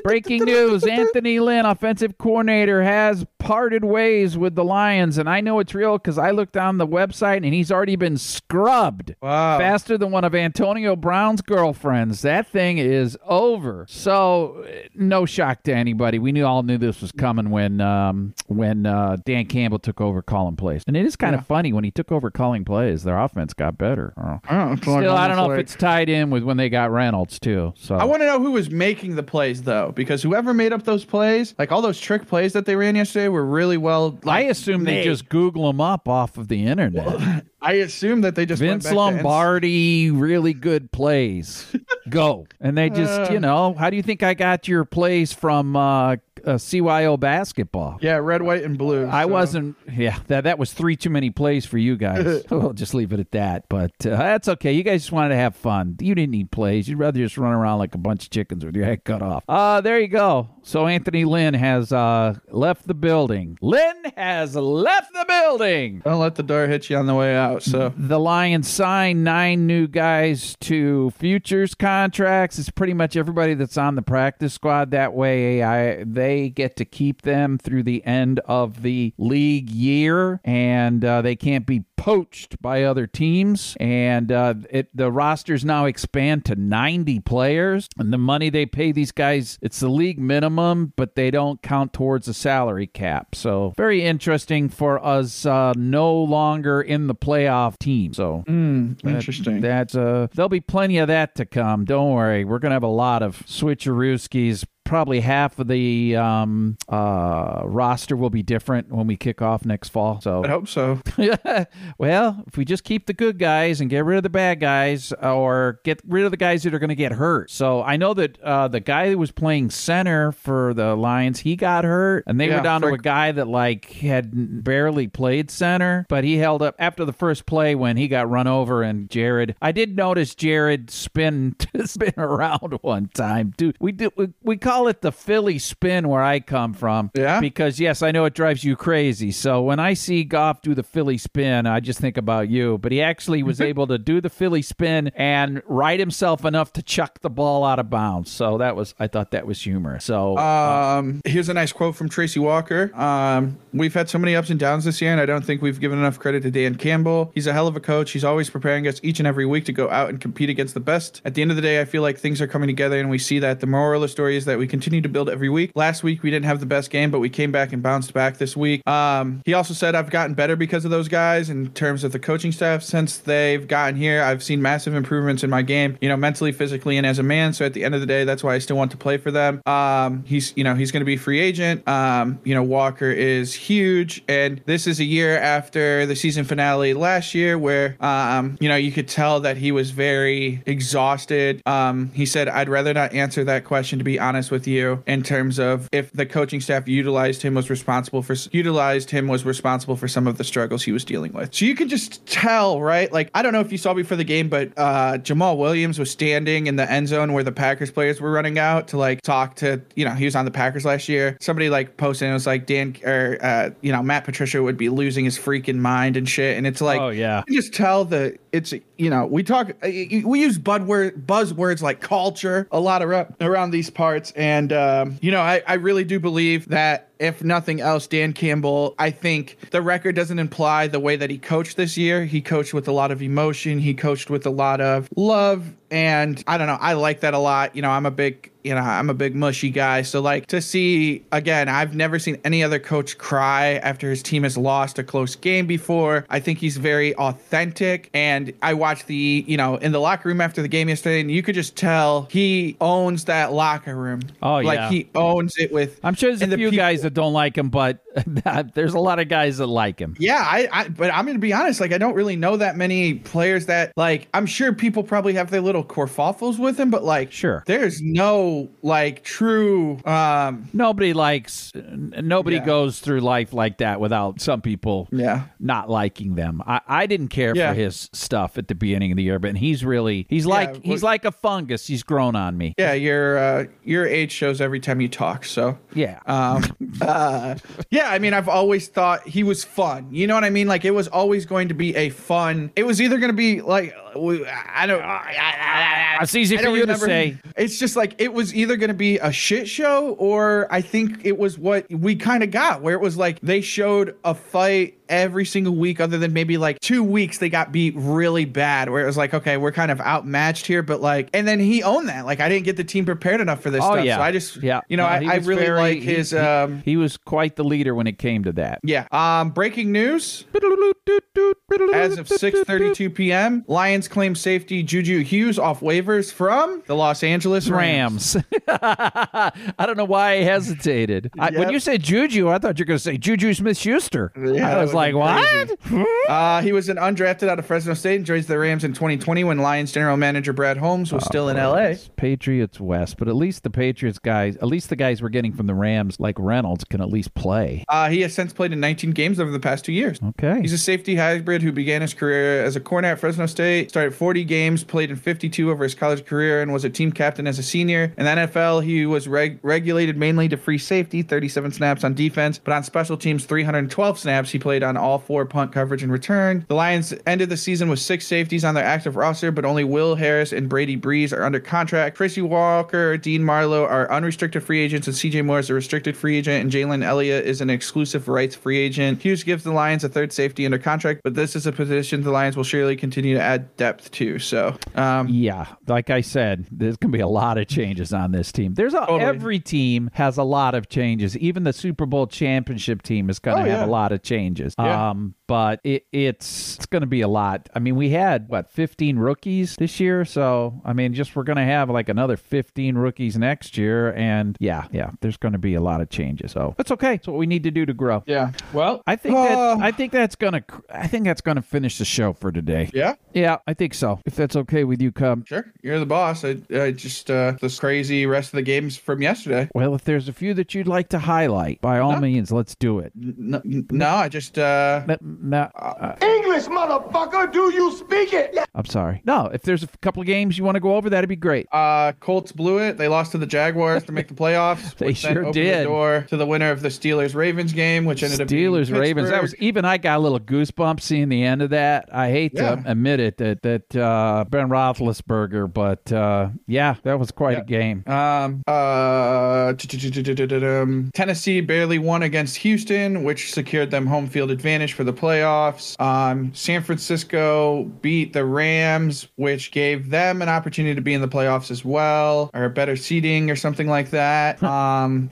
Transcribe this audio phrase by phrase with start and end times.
[0.04, 5.18] Breaking news Anthony Lynn, offensive coordinator, has parted ways with the Lions.
[5.18, 8.18] And I know it's real because I looked on the website and he's already been
[8.18, 9.58] scrubbed Wow.
[9.58, 12.22] faster than one of Antonio Brown's girlfriends.
[12.22, 13.86] That thing is over.
[13.90, 16.20] So, no shock to anybody.
[16.20, 20.22] We knew all knew this was coming when um, when uh, Dan Campbell took over
[20.22, 20.84] calling plays.
[20.88, 23.78] And it is kind of funny when he took over calling plays, their offense got
[23.78, 24.14] better.
[24.18, 24.40] Oh.
[24.50, 27.40] Oh, like Still, I don't know if it's tied in with when they got Reynolds
[27.40, 27.74] too.
[27.76, 30.84] So I want to know who was making the plays though, because whoever made up
[30.84, 34.18] those plays, like all those trick plays that they ran yesterday, were really well.
[34.24, 37.46] I Like, assume they just Google them up off of the internet.
[37.66, 41.66] I assume that they just went Vince Lombardi, really good plays.
[42.10, 42.46] Go.
[42.62, 46.18] And they just, you know, how do you think I got your plays from uh,
[46.46, 47.98] uh, CYO basketball?
[48.02, 49.08] Yeah, red, white, and blue.
[49.08, 49.76] I so- wasn't.
[49.92, 52.44] Yeah, that that was three too many plays for you guys.
[52.50, 53.70] we'll just leave it at that.
[53.70, 54.74] But uh, that's okay.
[54.74, 55.96] You guys just wanted to have fun.
[56.00, 56.90] You didn't need plays.
[56.90, 59.44] You'd rather just run around like a bunch of chickens with your head cut off.
[59.48, 60.50] Uh there you go.
[60.64, 63.58] So Anthony Lynn has uh, left the building.
[63.62, 66.02] Lynn has left the building.
[66.04, 67.62] Don't let the door hit you on the way out.
[67.62, 72.58] So The Lions signed nine new guys to futures contracts.
[72.58, 74.90] It's pretty much everybody that's on the practice squad.
[74.92, 76.25] That way, I they
[76.56, 81.66] get to keep them through the end of the league year, and uh, they can't
[81.66, 83.76] be poached by other teams.
[83.80, 88.92] And uh, it the rosters now expand to 90 players, and the money they pay
[88.92, 93.34] these guys it's the league minimum, but they don't count towards the salary cap.
[93.36, 95.46] So very interesting for us.
[95.46, 98.14] Uh, no longer in the playoff team.
[98.14, 99.62] So that- interesting.
[99.62, 101.86] that's uh, there'll be plenty of that to come.
[101.86, 104.66] Don't worry, we're gonna have a lot of switcherooskies.
[104.86, 109.90] Probably half of the um, uh, roster will be different when we kick off next
[109.90, 110.22] fall.
[110.22, 111.00] So I hope so.
[111.98, 115.12] well, if we just keep the good guys and get rid of the bad guys,
[115.22, 117.50] or get rid of the guys that are going to get hurt.
[117.52, 121.56] So I know that uh, the guy who was playing center for the Lions, he
[121.56, 125.50] got hurt, and they Yeah, were down to a guy that like had barely played
[125.52, 128.84] center, but he held up after the first play when he got run over.
[128.84, 133.54] And Jared, I did notice Jared spin spin around one time.
[133.58, 137.12] Dude, we do we, we call it the Philly spin where I come from.
[137.16, 137.40] Yeah?
[137.40, 139.32] Because yes, I know it drives you crazy.
[139.32, 142.78] So when I see Goff do the Philly spin, I just think about you.
[142.78, 146.84] But he actually was able to do the Philly spin and right himself enough to
[146.84, 148.32] chuck the ball out of bounds.
[148.32, 150.06] So that was I thought that was humorous.
[150.06, 152.92] So Um, here's a nice quote from Tracy Walker.
[152.96, 155.80] Um, we've had so many ups and downs this year, and I don't think we've
[155.80, 157.32] given enough credit to Dan Campbell.
[157.34, 158.12] He's a hell of a coach.
[158.12, 160.80] He's always preparing us each and every week to go out and compete against the
[160.80, 161.22] best.
[161.26, 163.18] At the end of the day, I feel like things are coming together, and we
[163.18, 163.60] see that.
[163.60, 165.72] The moral of the story is that we continue to build every week.
[165.76, 168.38] Last week, we didn't have the best game, but we came back and bounced back
[168.38, 168.88] this week.
[168.88, 172.20] Um, he also said, I've gotten better because of those guys in terms of the
[172.20, 172.84] coaching staff.
[172.84, 176.98] Since they've gotten here, I've seen massive improvements in my game, you know, mentally, physically,
[176.98, 177.54] and as a man.
[177.54, 179.32] So at the end of the day, that's why I still want to play for
[179.32, 179.62] them.
[179.66, 181.88] Um, he's, you know, he's going to be free agent.
[181.88, 186.94] Um, you know, Walker is huge, and this is a year after the season finale
[186.94, 191.62] last year, where, um, you know, you could tell that he was very exhausted.
[191.66, 195.04] Um, he said, "I'd rather not answer that question, to be honest with." With you
[195.06, 199.44] in terms of if the coaching staff utilized him was responsible for utilized him was
[199.44, 201.54] responsible for some of the struggles he was dealing with.
[201.54, 203.12] So you could just tell, right?
[203.12, 206.10] Like I don't know if you saw before the game, but uh, Jamaal Williams was
[206.10, 209.56] standing in the end zone where the Packers players were running out to like talk
[209.58, 211.36] to you know he was on the Packers last year.
[211.42, 214.78] Somebody like posted and it was like Dan or uh, you know Matt Patricia would
[214.78, 217.44] be losing his freaking mind and shit, and it's like Oh, yeah.
[217.50, 222.00] you just tell the it's you know we talk uh, we use buzzword buzzwords like
[222.00, 226.20] culture a lot ar- around these parts and um, you know I, I really do
[226.20, 231.16] believe that if nothing else dan campbell i think the record doesn't imply the way
[231.16, 232.26] that he coached this year.
[232.26, 233.80] He coached with a lot of emotion.
[233.80, 235.74] He coached with a lot of love.
[235.92, 237.76] And i don't know i like that a lot.
[237.76, 240.62] You know i'm a big you know i'm a big mushy guy so like to
[240.62, 245.04] see again i've never seen any other coach cry after his team has lost a
[245.04, 249.92] close game before i think he's very authentic and i watched the you know in
[249.92, 253.54] the locker room after the game yesterday and you could just tell he owns that
[253.54, 254.90] locker room Oh, like yeah.
[254.90, 257.58] he owns it with I'm sure there's a the few people- guys that don't like
[257.58, 258.00] him, but
[258.74, 260.16] there's a lot of guys that like him.
[260.20, 263.16] Yeah, I, I but I'm gonna be honest, like I don't really know that many
[263.16, 267.32] players that like I'm sure people probably have their little kerfuffles with him, but like
[267.32, 267.64] Sure.
[267.68, 272.66] there's no like true um Nobody likes, nobody Yeah.
[272.66, 275.44] goes through life like that without some people Yeah.
[275.60, 276.62] not liking them.
[276.66, 277.72] I, I didn't care Yeah.
[277.74, 280.82] for his stuff at the beginning of the year, but he's really, he's like, well-
[280.84, 281.88] he's like a fungus.
[281.88, 282.74] He's grown on me.
[282.78, 286.20] yeah, your uh your age shows every time you talk, so Yeah.
[286.26, 286.64] um
[287.02, 287.56] uh
[287.90, 290.86] yeah i mean i've always thought he was fun you know what i mean like
[290.86, 293.94] it was always going to be a fun it was either going to be like
[294.16, 295.04] i don't
[296.22, 297.38] It's easy I for don't you to remember- say.
[297.58, 301.26] It's just like it was either going to be a shit show or I think
[301.26, 304.98] it was what we kind of got, where it was like they showed a fight
[305.10, 309.02] every single week, other than maybe like two weeks they got beat really bad, where
[309.04, 312.10] it was like, okay, we're kind of outmatched here, but like, and then he owned
[312.10, 312.26] that.
[312.26, 314.06] Like, I didn't get the team prepared enough for this Oh stuff.
[314.06, 314.18] yeah.
[314.18, 314.82] So I just, yeah.
[314.88, 317.64] you know, No, I, I really very- like his, he- um, he was quite the
[317.64, 318.80] leader when it came to that.
[318.84, 319.08] yeah.
[319.12, 320.46] Um, breaking news.
[321.94, 327.68] As of 6:32 p.m., Lions claim safety Juju Hughes off waivers from the Los Angeles
[327.70, 328.36] Rams.
[328.36, 328.46] Rams.
[328.68, 329.52] I
[329.86, 331.32] don't know why I hesitated.
[331.40, 334.32] I, when you said Juju, I thought you were going to say Juju Smith Schuster.
[334.38, 335.72] Yeah, I was like, what?
[336.28, 339.44] Uh, he was an undrafted out of Fresno State and joins the Rams in 2020
[339.44, 341.94] when Lions general manager Brad Holmes was still in LA.
[342.16, 345.68] Patriots West, but at least the Patriots guys, at least the guys we're getting from
[345.68, 347.86] the Rams, like Reynolds, can at least play.
[347.88, 350.20] Uh, he has since played in 19 games over the past two years.
[350.30, 350.60] Okay.
[350.62, 354.16] He's a safety hybrid who began his career as a corner at Fresno State, started
[354.16, 357.60] 40 games, played in 52 over his college career, and was a team captain as
[357.60, 358.12] a senior.
[358.18, 362.58] In the NFL, he was reg- regulated mainly to free safety, 37 snaps on defense,
[362.58, 364.50] but on special teams, 312 snaps.
[364.50, 366.66] He played on all four punt coverage and return.
[366.70, 370.16] The Lions ended the season with six safeties on their active roster, but only Will
[370.16, 372.16] Harris and Brady Breeze are under contract.
[372.16, 376.38] Chrissy Walker, Dean Marlowe are unrestricted free agents, and CJ Moore is a restricted free
[376.38, 379.22] agent, and Jalen Elliott is an exclusive rights free agent.
[379.22, 382.32] Hughes gives the Lions a third safety under contract, but this is a position the
[382.32, 384.40] Lions will surely continue to add depth to.
[384.40, 388.32] So, um, Yeah, like I said, there's going to be a lot of changes on
[388.32, 388.74] this team.
[388.76, 389.22] There's a, Totally.
[389.22, 391.38] every team has a lot of changes.
[391.38, 393.86] Even the Super Bowl championship team is going to Oh, have yeah.
[393.86, 394.75] a lot of changes.
[394.78, 395.12] Yeah.
[395.12, 397.70] Um, but it, it's it's going to be a lot.
[397.74, 401.58] I mean, we had what 15 rookies this year, so I mean, just we're going
[401.58, 405.76] to have like another 15 rookies next year, and yeah, yeah, there's going to be
[405.76, 406.52] a lot of changes.
[406.52, 407.16] So that's okay.
[407.16, 408.24] It's what we need to do to grow.
[408.26, 408.52] yeah.
[408.74, 412.06] Well, I think uh, that I think that's gonna I think that's gonna finish the
[412.06, 412.90] show for today.
[412.94, 413.16] yeah.
[413.34, 414.22] Yeah, I think so.
[414.26, 415.46] If that's okay with you, Cub.
[415.48, 416.46] Sure, you're the boss.
[416.46, 419.70] I, I just uh, this crazy rest of the games from yesterday.
[419.76, 423.00] Well, if there's a few that you'd like to highlight, by all means, let's do
[423.00, 423.12] it.
[423.16, 424.65] No, no I just uh,
[425.08, 428.58] No, no, uh, English, motherfucker, do you speak it?
[428.74, 429.22] I'm sorry.
[429.26, 431.68] No, if there's a couple of games you want to go over, that'd be great.
[431.72, 432.98] Uh, Colts blew it.
[432.98, 434.96] They lost to the Jaguars to make the playoffs.
[434.98, 435.80] They which then sure opened did.
[435.80, 438.92] The door to the winner of the Steelers Ravens game, which ended up being Steelers,
[438.98, 439.30] Ravens.
[439.30, 442.10] That was even I got a little goosebumps seeing the end of that.
[442.12, 442.76] I hate Yeah.
[442.76, 447.64] to admit it that that uh, Ben Roethlisberger, but uh, yeah, that was quite Yeah.
[447.64, 448.04] a game.
[448.08, 455.04] Um, uh, um, Tennessee barely won against Houston, which secured them home field advantage for
[455.04, 456.00] the playoffs.
[456.00, 461.28] Um, San Francisco beat the Rams, which gave them an opportunity to be in the
[461.28, 464.62] playoffs as well, or a better seating or something like that.
[464.76, 465.30] Um,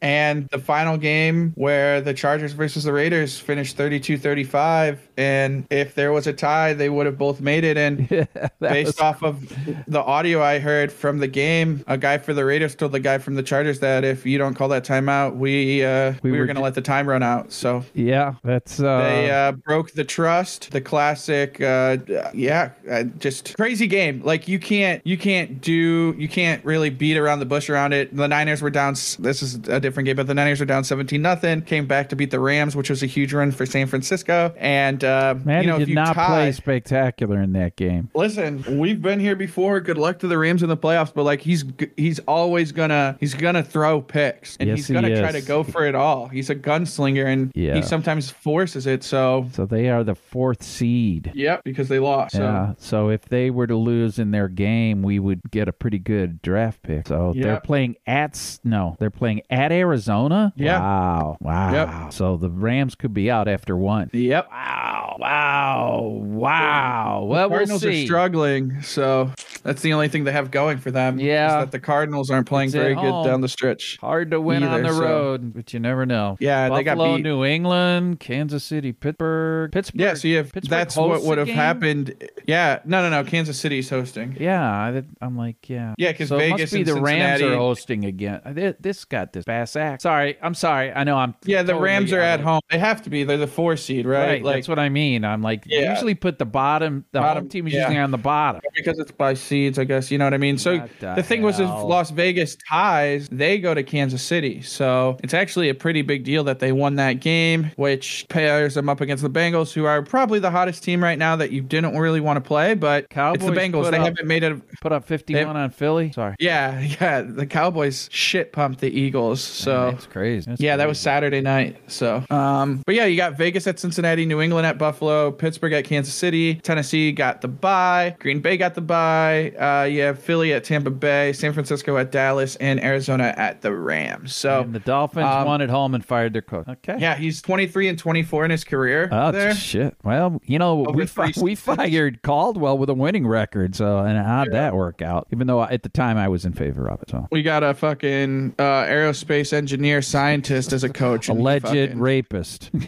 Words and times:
and 0.00 0.48
the 0.48 0.58
final 0.58 0.96
game 0.96 1.52
where 1.56 2.00
the 2.00 2.14
Chargers 2.14 2.52
versus 2.52 2.84
the 2.84 2.92
Raiders 2.92 3.38
finished 3.38 3.76
32 3.76 4.18
35 4.18 5.09
and 5.20 5.66
if 5.70 5.94
there 5.94 6.12
was 6.12 6.26
a 6.26 6.32
tie, 6.32 6.72
they 6.72 6.88
would 6.88 7.06
have 7.06 7.18
both 7.18 7.40
made 7.40 7.64
it. 7.64 7.76
And 7.76 8.08
based 8.60 9.00
off 9.00 9.22
of 9.22 9.48
the 9.86 10.02
audio 10.02 10.42
I 10.42 10.58
heard 10.58 10.90
from 10.90 11.18
the 11.18 11.28
game, 11.28 11.84
a 11.86 11.96
guy 11.96 12.18
for 12.18 12.34
the 12.34 12.44
Raiders 12.44 12.74
told 12.74 12.92
the 12.92 13.00
guy 13.00 13.18
from 13.18 13.34
the 13.34 13.42
Chargers 13.42 13.80
that 13.80 14.04
if 14.04 14.26
you 14.26 14.38
don't 14.38 14.54
call 14.54 14.68
that 14.68 14.84
timeout, 14.84 15.36
we 15.36 15.84
uh, 15.84 16.14
we, 16.22 16.30
We 16.30 16.38
were 16.38 16.40
were 16.40 16.46
going 16.46 16.56
to 16.56 16.62
let 16.62 16.74
the 16.74 16.82
time 16.82 17.08
run 17.08 17.22
out. 17.22 17.52
So 17.52 17.84
Yeah, 17.94 18.34
that's 18.42 18.80
uh, 18.80 18.98
they 18.98 19.30
uh, 19.30 19.52
broke 19.52 19.92
the 19.92 20.04
trust. 20.04 20.70
The 20.70 20.80
classic, 20.80 21.60
uh, 21.60 21.98
yeah, 22.34 22.70
uh, 22.90 23.04
just 23.04 23.56
crazy 23.56 23.86
game. 23.86 24.22
Like 24.24 24.48
you 24.48 24.58
can't, 24.58 25.06
you 25.06 25.16
can't 25.16 25.60
do, 25.60 26.14
you 26.18 26.28
can't 26.28 26.64
really 26.64 26.90
beat 26.90 27.16
around 27.16 27.40
the 27.40 27.46
bush 27.46 27.70
around 27.70 27.92
it. 27.92 28.14
The 28.14 28.28
Niners 28.28 28.62
were 28.62 28.70
down. 28.70 28.94
This 28.94 29.42
is 29.42 29.56
a 29.68 29.80
different 29.80 30.06
game, 30.06 30.16
but 30.16 30.26
the 30.26 30.34
Niners 30.34 30.60
were 30.60 30.66
down 30.66 30.84
seventeen 30.84 31.22
nothing. 31.22 31.62
Came 31.62 31.86
back 31.86 32.08
to 32.08 32.16
beat 32.16 32.30
the 32.30 32.40
Rams, 32.40 32.74
which 32.74 32.90
was 32.90 33.02
a 33.02 33.06
huge 33.06 33.32
run 33.32 33.52
for 33.52 33.66
San 33.66 33.86
Francisco. 33.86 34.54
And 34.56 35.04
uh, 35.10 35.34
you 35.60 35.66
know, 35.66 35.78
he 35.78 35.86
did 35.86 35.94
not 35.94 36.14
tie, 36.14 36.26
play 36.26 36.52
spectacular 36.52 37.40
in 37.42 37.52
that 37.52 37.76
game. 37.76 38.10
Listen, 38.14 38.78
we've 38.78 39.00
been 39.02 39.20
here 39.20 39.36
before. 39.36 39.80
Good 39.80 39.98
luck 39.98 40.18
to 40.20 40.28
the 40.28 40.38
Rams 40.38 40.62
in 40.62 40.68
the 40.68 40.76
playoffs, 40.76 41.12
but 41.12 41.24
like 41.24 41.40
he's 41.40 41.64
he's 41.96 42.18
always 42.20 42.72
gonna 42.72 43.16
he's 43.20 43.34
gonna 43.34 43.62
throw 43.62 44.00
picks 44.00 44.56
and 44.58 44.68
Yes, 44.68 44.78
he's 44.78 44.90
gonna 44.90 45.18
try 45.18 45.32
to 45.32 45.42
go 45.42 45.62
for 45.62 45.86
it 45.86 45.94
all. 45.94 46.28
He's 46.28 46.50
a 46.50 46.54
gunslinger 46.54 47.26
and 47.26 47.52
Yeah. 47.54 47.74
he 47.74 47.82
sometimes 47.82 48.30
forces 48.30 48.86
it. 48.86 49.02
So 49.04 49.48
So 49.52 49.66
they 49.66 49.88
are 49.88 50.04
the 50.04 50.14
fourth 50.14 50.62
seed. 50.62 51.32
Yep, 51.34 51.64
because 51.64 51.88
they 51.88 51.98
lost. 51.98 52.36
So 52.36 52.42
Yeah. 52.42 52.74
So 52.78 53.10
if 53.10 53.22
they 53.22 53.50
were 53.50 53.66
to 53.66 53.76
lose 53.76 54.18
in 54.18 54.30
their 54.30 54.48
game, 54.48 55.02
we 55.02 55.18
would 55.18 55.40
get 55.50 55.68
a 55.68 55.72
pretty 55.72 55.98
good 55.98 56.42
draft 56.42 56.82
pick. 56.82 57.08
So 57.08 57.32
they're 57.36 57.60
playing 57.60 57.96
at 58.06 58.30
no, 58.64 58.96
they're 58.98 59.10
playing 59.10 59.42
at 59.50 59.72
Arizona. 59.72 60.52
Yeah. 60.56 60.80
Wow. 60.80 61.36
Wow. 61.40 61.72
Yep. 61.72 62.12
So 62.12 62.36
the 62.36 62.50
Rams 62.50 62.94
could 62.94 63.14
be 63.14 63.30
out 63.30 63.48
after 63.48 63.76
one. 63.76 64.10
Yep. 64.12 64.48
Wow. 64.50 64.99
Wow. 65.18 66.20
Wow. 66.24 67.24
Well, 67.28 67.48
we'll 67.48 67.58
Cardinals 67.58 67.82
see. 67.82 68.02
are 68.02 68.06
struggling, 68.06 68.82
so 68.82 69.30
that's 69.62 69.82
the 69.82 69.92
only 69.92 70.08
thing 70.08 70.24
they 70.24 70.32
have 70.32 70.50
going 70.50 70.78
for 70.78 70.90
them. 70.90 71.18
is 71.18 71.24
Yeah. 71.24 71.60
that 71.60 71.70
the 71.72 71.80
Cardinals 71.80 72.30
aren't 72.30 72.46
playing 72.46 72.66
It's 72.68 72.74
very 72.74 72.94
good 72.94 73.24
down 73.24 73.40
the 73.40 73.48
stretch. 73.48 73.98
Hard 74.00 74.30
to 74.30 74.40
win 74.40 74.62
on 74.62 74.70
either, 74.80 74.82
the 74.88 74.92
so- 74.94 75.00
road, 75.00 75.54
but 75.54 75.72
you 75.72 75.80
never 75.80 76.06
know. 76.06 76.36
Yeah, 76.40 76.68
they 76.68 76.82
got 76.82 76.96
beat. 76.98 77.22
New 77.22 77.44
England, 77.44 78.20
Kansas 78.20 78.64
City, 78.64 78.92
Pittsburgh, 78.92 79.72
Pittsburgh. 79.72 80.00
Yeah, 80.00 80.14
so 80.14 80.28
you 80.28 80.36
have, 80.38 80.52
Pittsburgh 80.52 80.70
that's 80.70 80.96
what 80.96 81.22
would 81.22 81.38
have 81.38 81.48
happened. 81.48 82.14
Yeah, 82.46 82.80
no, 82.84 83.02
no, 83.02 83.10
no. 83.10 83.28
Kansas 83.28 83.58
City's 83.58 83.90
hosting. 83.90 84.36
Yeah, 84.38 84.62
I, 84.62 85.02
I'm 85.20 85.36
like, 85.36 85.68
yeah. 85.68 85.94
Yeah, 85.98 86.12
'cause 86.12 86.28
so 86.28 86.36
it 86.36 86.40
Vegas 86.50 86.60
must 86.60 86.72
be 86.72 86.78
and 86.80 86.86
the 86.88 87.00
Rams 87.00 87.42
are 87.42 87.56
hosting 87.56 88.04
again. 88.04 88.40
Uh, 88.44 88.72
This 88.80 89.04
got 89.04 89.32
this 89.32 89.44
bass 89.44 89.76
act. 89.76 90.02
Sorry, 90.02 90.36
I'm 90.42 90.54
sorry. 90.54 90.92
I 90.92 91.04
know 91.04 91.16
I'm. 91.16 91.34
Yeah, 91.44 91.62
the 91.62 91.72
totally 91.72 91.86
Rams 91.86 92.12
are 92.12 92.20
at 92.20 92.40
home. 92.40 92.60
They 92.70 92.78
have 92.78 93.02
to 93.02 93.10
be. 93.10 93.24
They're 93.24 93.36
the 93.36 93.46
four 93.46 93.76
seed, 93.76 94.06
right? 94.06 94.20
Right, 94.20 94.44
like 94.44 94.56
that's 94.56 94.68
what 94.68 94.78
I 94.78 94.88
mean. 94.88 94.99
I'm 95.08 95.42
like, 95.42 95.64
Yeah. 95.66 95.92
usually 95.92 96.14
put 96.14 96.38
the 96.38 96.44
bottom. 96.46 97.04
The 97.12 97.20
Bottom, 97.20 97.44
home 97.44 97.48
team 97.48 97.66
is 97.66 97.72
yeah. 97.74 97.80
usually 97.80 97.98
on 97.98 98.10
the 98.10 98.18
bottom. 98.18 98.60
because 98.74 98.98
it's 98.98 99.10
by 99.10 99.34
seeds, 99.34 99.78
I 99.78 99.84
guess. 99.84 100.10
You 100.10 100.18
know 100.18 100.24
what 100.24 100.34
I 100.34 100.38
mean? 100.38 100.58
So 100.58 100.78
What 100.78 100.90
the 101.00 101.14
the, 101.16 101.22
thing 101.22 101.42
was, 101.42 101.58
if? 101.60 101.68
Las 101.68 102.10
Vegas 102.10 102.56
ties, 102.68 103.28
they 103.30 103.58
go 103.58 103.74
to 103.74 103.82
Kansas 103.82 104.22
City. 104.22 104.62
So 104.62 105.18
it's 105.22 105.34
actually 105.34 105.68
a 105.68 105.74
pretty 105.74 106.02
big 106.02 106.24
deal 106.24 106.44
that 106.44 106.58
they 106.58 106.72
won 106.72 106.96
that 106.96 107.14
game, 107.20 107.70
which 107.76 108.26
pairs 108.28 108.74
them 108.74 108.88
up 108.88 109.00
against 109.00 109.22
the 109.22 109.30
Bengals, 109.30 109.72
who 109.72 109.84
are 109.84 110.02
probably 110.02 110.38
the 110.38 110.50
hottest 110.50 110.82
team 110.82 111.02
right 111.02 111.18
now 111.18 111.36
that 111.36 111.50
you 111.52 111.62
didn't 111.62 111.96
really 111.96 112.20
want 112.20 112.36
to 112.36 112.40
play. 112.40 112.74
But 112.74 113.04
it's 113.04 113.08
the 113.08 113.14
Cowboys 113.14 113.50
Bengals. 113.58 113.90
They 113.90 113.98
up- 113.98 114.04
haven't 114.04 114.26
made 114.26 114.42
it. 114.42 114.60
Put 114.80 114.92
up 114.92 115.04
51 115.04 115.56
on 115.56 115.70
Philly. 115.70 116.12
Sorry. 116.12 116.34
Yeah, 116.38 116.80
yeah. 117.00 117.22
The 117.22 117.46
Cowboys 117.46 118.08
shit 118.12 118.52
pumped 118.52 118.80
the 118.80 118.88
Eagles. 118.90 119.40
So. 119.40 119.90
that's 119.90 120.06
crazy. 120.06 120.50
That's 120.50 120.60
yeah, 120.60 120.76
that 120.76 120.88
was 120.88 120.98
Saturday 120.98 121.40
night. 121.40 121.78
So, 121.88 122.24
um, 122.30 122.82
but 122.86 122.94
yeah, 122.94 123.04
you 123.06 123.16
got 123.16 123.36
Vegas 123.36 123.66
at 123.66 123.78
Cincinnati, 123.78 124.24
New 124.26 124.40
England 124.40 124.66
at 124.66 124.78
Buffalo, 124.78 124.89
Pittsburgh 124.92 125.72
at 125.72 125.84
Kansas 125.84 126.14
City, 126.14 126.56
Tennessee 126.56 127.12
got 127.12 127.40
the 127.40 127.48
bye, 127.48 128.16
Green 128.18 128.40
Bay 128.40 128.56
got 128.56 128.74
the 128.74 128.80
bye. 128.80 129.50
Uh, 129.50 129.84
you 129.84 130.02
have 130.02 130.18
Philly 130.18 130.52
at 130.52 130.64
Tampa 130.64 130.90
Bay, 130.90 131.32
San 131.32 131.52
Francisco 131.52 131.96
at 131.96 132.10
Dallas, 132.10 132.56
and 132.56 132.82
Arizona 132.82 133.34
at 133.36 133.62
the 133.62 133.72
Rams. 133.74 134.34
So, 134.34 134.62
And 134.62 134.74
the 134.74 134.80
Dolphins 134.80 135.26
um, 135.26 135.46
won 135.46 135.60
at 135.62 135.70
home 135.70 135.94
and 135.94 136.04
fired 136.04 136.32
their 136.32 136.42
coach. 136.42 136.66
Okay. 136.68 136.96
yeah, 136.98 137.14
he's 137.16 137.40
23 137.42 137.88
and 137.88 137.98
24 137.98 138.44
in 138.46 138.50
his 138.50 138.64
career 138.64 139.08
Oh 139.12 139.30
there. 139.32 139.54
shit! 139.54 139.94
Well, 140.04 140.40
you 140.44 140.58
know, 140.58 140.86
Over 140.86 140.92
we 140.92 141.06
fi- 141.06 141.32
we 141.40 141.54
fired 141.54 142.22
Caldwell 142.22 142.78
with 142.78 142.88
a 142.90 142.94
winning 142.94 143.26
record. 143.26 143.74
So, 143.76 143.98
and 143.98 144.18
how'd 144.18 144.52
that 144.52 144.74
work 144.74 145.02
out? 145.02 145.28
Even 145.32 145.46
though 145.46 145.62
at 145.62 145.82
the 145.82 145.88
time 145.88 146.16
I 146.16 146.28
was 146.28 146.44
in 146.44 146.52
favor 146.52 146.88
of 146.88 147.02
it. 147.02 147.10
So, 147.10 147.26
We 147.30 147.42
got 147.42 147.62
a 147.62 147.74
fucking 147.74 148.54
uh, 148.58 148.62
aerospace 148.62 149.52
engineer 149.52 150.02
scientist 150.02 150.72
as 150.72 150.84
a 150.84 150.88
coach. 150.88 151.28
alleged 151.28 151.66
fucking- 151.66 151.98
rapist. 151.98 152.70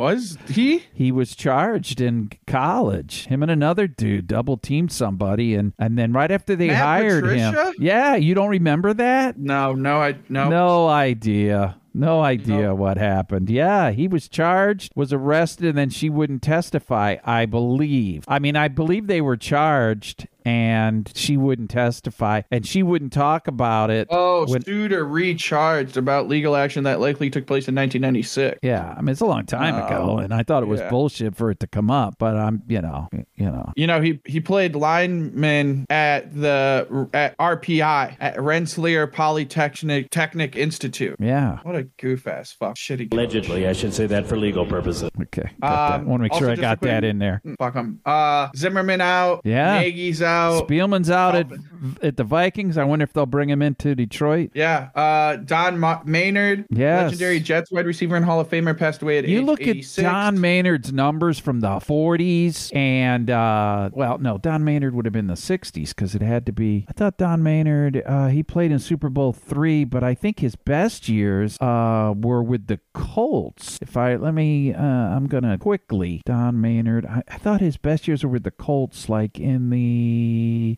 was 0.00 0.38
he? 0.48 0.84
he 0.94 1.12
was 1.12 1.36
charged 1.36 2.00
in 2.00 2.30
college. 2.46 3.26
Him 3.26 3.42
and 3.42 3.50
another 3.50 3.86
dude 3.86 4.26
double 4.26 4.56
teamed 4.56 4.92
somebody, 4.92 5.54
and 5.54 5.74
and 5.78 5.98
then 5.98 6.12
right 6.14 6.30
after 6.30 6.56
they 6.56 6.68
Matt 6.68 6.82
hired 6.82 7.26
him, 7.26 7.74
yeah, 7.78 8.14
you 8.16 8.34
don't 8.34 8.48
remember 8.48 8.94
that? 8.94 9.38
No, 9.38 9.74
no, 9.74 10.00
I 10.00 10.16
no. 10.30 10.48
No 10.48 10.88
idea. 10.88 11.76
No 11.92 12.20
idea 12.22 12.74
what 12.74 12.98
happened. 12.98 13.50
Yeah, 13.50 13.90
he 13.90 14.06
was 14.06 14.28
charged, 14.28 14.92
was 14.94 15.12
arrested, 15.12 15.66
and 15.66 15.76
then 15.76 15.90
she 15.90 16.08
wouldn't 16.08 16.40
testify, 16.40 17.16
I 17.24 17.46
believe. 17.46 18.24
I 18.28 18.38
mean, 18.38 18.54
I 18.54 18.68
believe 18.68 19.06
they 19.08 19.20
were 19.20 19.36
charged 19.36 20.28
and 20.44 21.10
she 21.14 21.36
wouldn't 21.36 21.70
testify 21.70 22.42
and 22.50 22.66
she 22.66 22.82
wouldn't 22.82 23.12
talk 23.12 23.46
about 23.48 23.90
it. 23.90 24.08
Oh, 24.10 24.46
when- 24.46 24.62
sued 24.64 24.92
or 24.92 25.04
recharged 25.04 25.96
about 25.96 26.28
legal 26.28 26.56
action 26.56 26.84
that 26.84 27.00
likely 27.00 27.30
took 27.30 27.46
place 27.46 27.68
in 27.68 27.74
1996. 27.74 28.58
yeah, 28.62 28.94
I 28.96 29.00
mean, 29.00 29.10
it's 29.10 29.20
a 29.20 29.26
long 29.26 29.46
time 29.46 29.76
ago, 29.76 30.18
and 30.18 30.32
I 30.32 30.42
thought 30.42 30.62
it 30.62 30.66
was 30.66 30.80
yeah. 30.80 30.90
bullshit 30.90 31.36
for 31.36 31.50
it 31.50 31.60
to 31.60 31.66
come 31.66 31.90
up, 31.90 32.16
but 32.18 32.36
I'm, 32.36 32.62
you 32.68 32.80
know, 32.80 33.08
you 33.34 33.46
know. 33.46 33.72
You 33.76 33.86
know, 33.86 34.00
he 34.00 34.20
he 34.24 34.40
played 34.40 34.74
lineman 34.74 35.86
at 35.90 36.34
the 36.34 37.08
at 37.14 37.36
RPI 37.38 38.16
at 38.20 38.40
Rensselaer 38.40 39.06
Polytechnic 39.06 40.10
Technic 40.10 40.56
Institute. 40.56 41.16
Yeah. 41.18 41.58
What 41.62 41.76
a 41.76 41.84
goof 41.98 42.26
ass 42.26 42.52
fuck 42.52 42.76
shitty. 42.76 43.12
Allegedly, 43.12 43.66
I 43.66 43.72
should 43.72 43.94
say 43.94 44.06
that 44.06 44.26
for 44.26 44.36
legal 44.36 44.66
purposes. 44.66 45.10
Okay. 45.20 45.50
Got 45.60 45.90
that. 45.90 46.00
Um, 46.00 46.06
Want 46.06 46.20
to 46.20 46.22
make 46.24 46.34
sure 46.34 46.50
I 46.50 46.56
got 46.56 46.78
quick- 46.78 46.90
that 46.90 47.04
in 47.04 47.18
there. 47.18 47.42
Fuck 47.58 47.74
him. 47.74 48.00
Uh, 48.04 48.48
Zimmerman 48.56 49.00
out. 49.00 49.40
Yeah. 49.44 49.80
Nagy's 49.80 50.22
out. 50.22 50.29
Spielman's 50.62 51.10
out 51.10 51.34
at, 51.34 51.46
at 52.02 52.16
the 52.16 52.24
Vikings. 52.24 52.76
I 52.78 52.84
wonder 52.84 53.02
if 53.04 53.12
they'll 53.12 53.26
bring 53.26 53.48
him 53.50 53.62
into 53.62 53.94
Detroit. 53.94 54.50
Yeah. 54.54 54.90
Uh, 54.94 55.36
Don 55.36 55.78
Ma- 55.78 56.02
Maynard, 56.04 56.66
Yes. 56.70 57.04
legendary 57.04 57.40
Jets 57.40 57.70
wide 57.72 57.86
receiver 57.86 58.16
and 58.16 58.24
Hall 58.24 58.40
of 58.40 58.48
Famer, 58.48 58.76
passed 58.76 59.02
away 59.02 59.18
at 59.18 59.26
You 59.26 59.40
age 59.40 59.44
look 59.46 59.60
86. 59.60 59.98
at 59.98 60.02
Don 60.10 60.40
Maynard's 60.40 60.92
numbers 60.92 61.38
from 61.38 61.60
the 61.60 61.68
40s, 61.68 62.74
and 62.74 63.30
uh, 63.30 63.90
well, 63.92 64.18
no, 64.18 64.38
Don 64.38 64.64
Maynard 64.64 64.94
would 64.94 65.04
have 65.04 65.12
been 65.12 65.26
the 65.26 65.34
60s 65.34 65.88
because 65.90 66.14
it 66.14 66.22
had 66.22 66.46
to 66.46 66.52
be. 66.52 66.86
I 66.88 66.92
thought 66.92 67.16
Don 67.18 67.42
Maynard 67.42 68.02
uh, 68.06 68.28
he 68.28 68.42
played 68.42 68.70
in 68.72 68.78
Super 68.78 69.08
Bowl 69.08 69.32
three, 69.32 69.84
but 69.84 70.02
I 70.02 70.14
think 70.14 70.40
his 70.40 70.56
best 70.56 71.08
years 71.08 71.58
uh, 71.60 72.14
were 72.16 72.42
with 72.42 72.66
the 72.66 72.80
Colts. 72.94 73.78
If 73.82 73.96
I 73.96 74.16
let 74.16 74.34
me, 74.34 74.72
uh, 74.74 74.82
I'm 74.82 75.26
gonna 75.26 75.58
quickly 75.58 76.22
Don 76.26 76.60
Maynard. 76.60 77.06
I, 77.06 77.22
I 77.28 77.38
thought 77.38 77.60
his 77.60 77.76
best 77.76 78.06
years 78.08 78.22
were 78.24 78.30
with 78.30 78.44
the 78.44 78.50
Colts, 78.50 79.08
like 79.08 79.38
in 79.38 79.70
the 79.70 79.80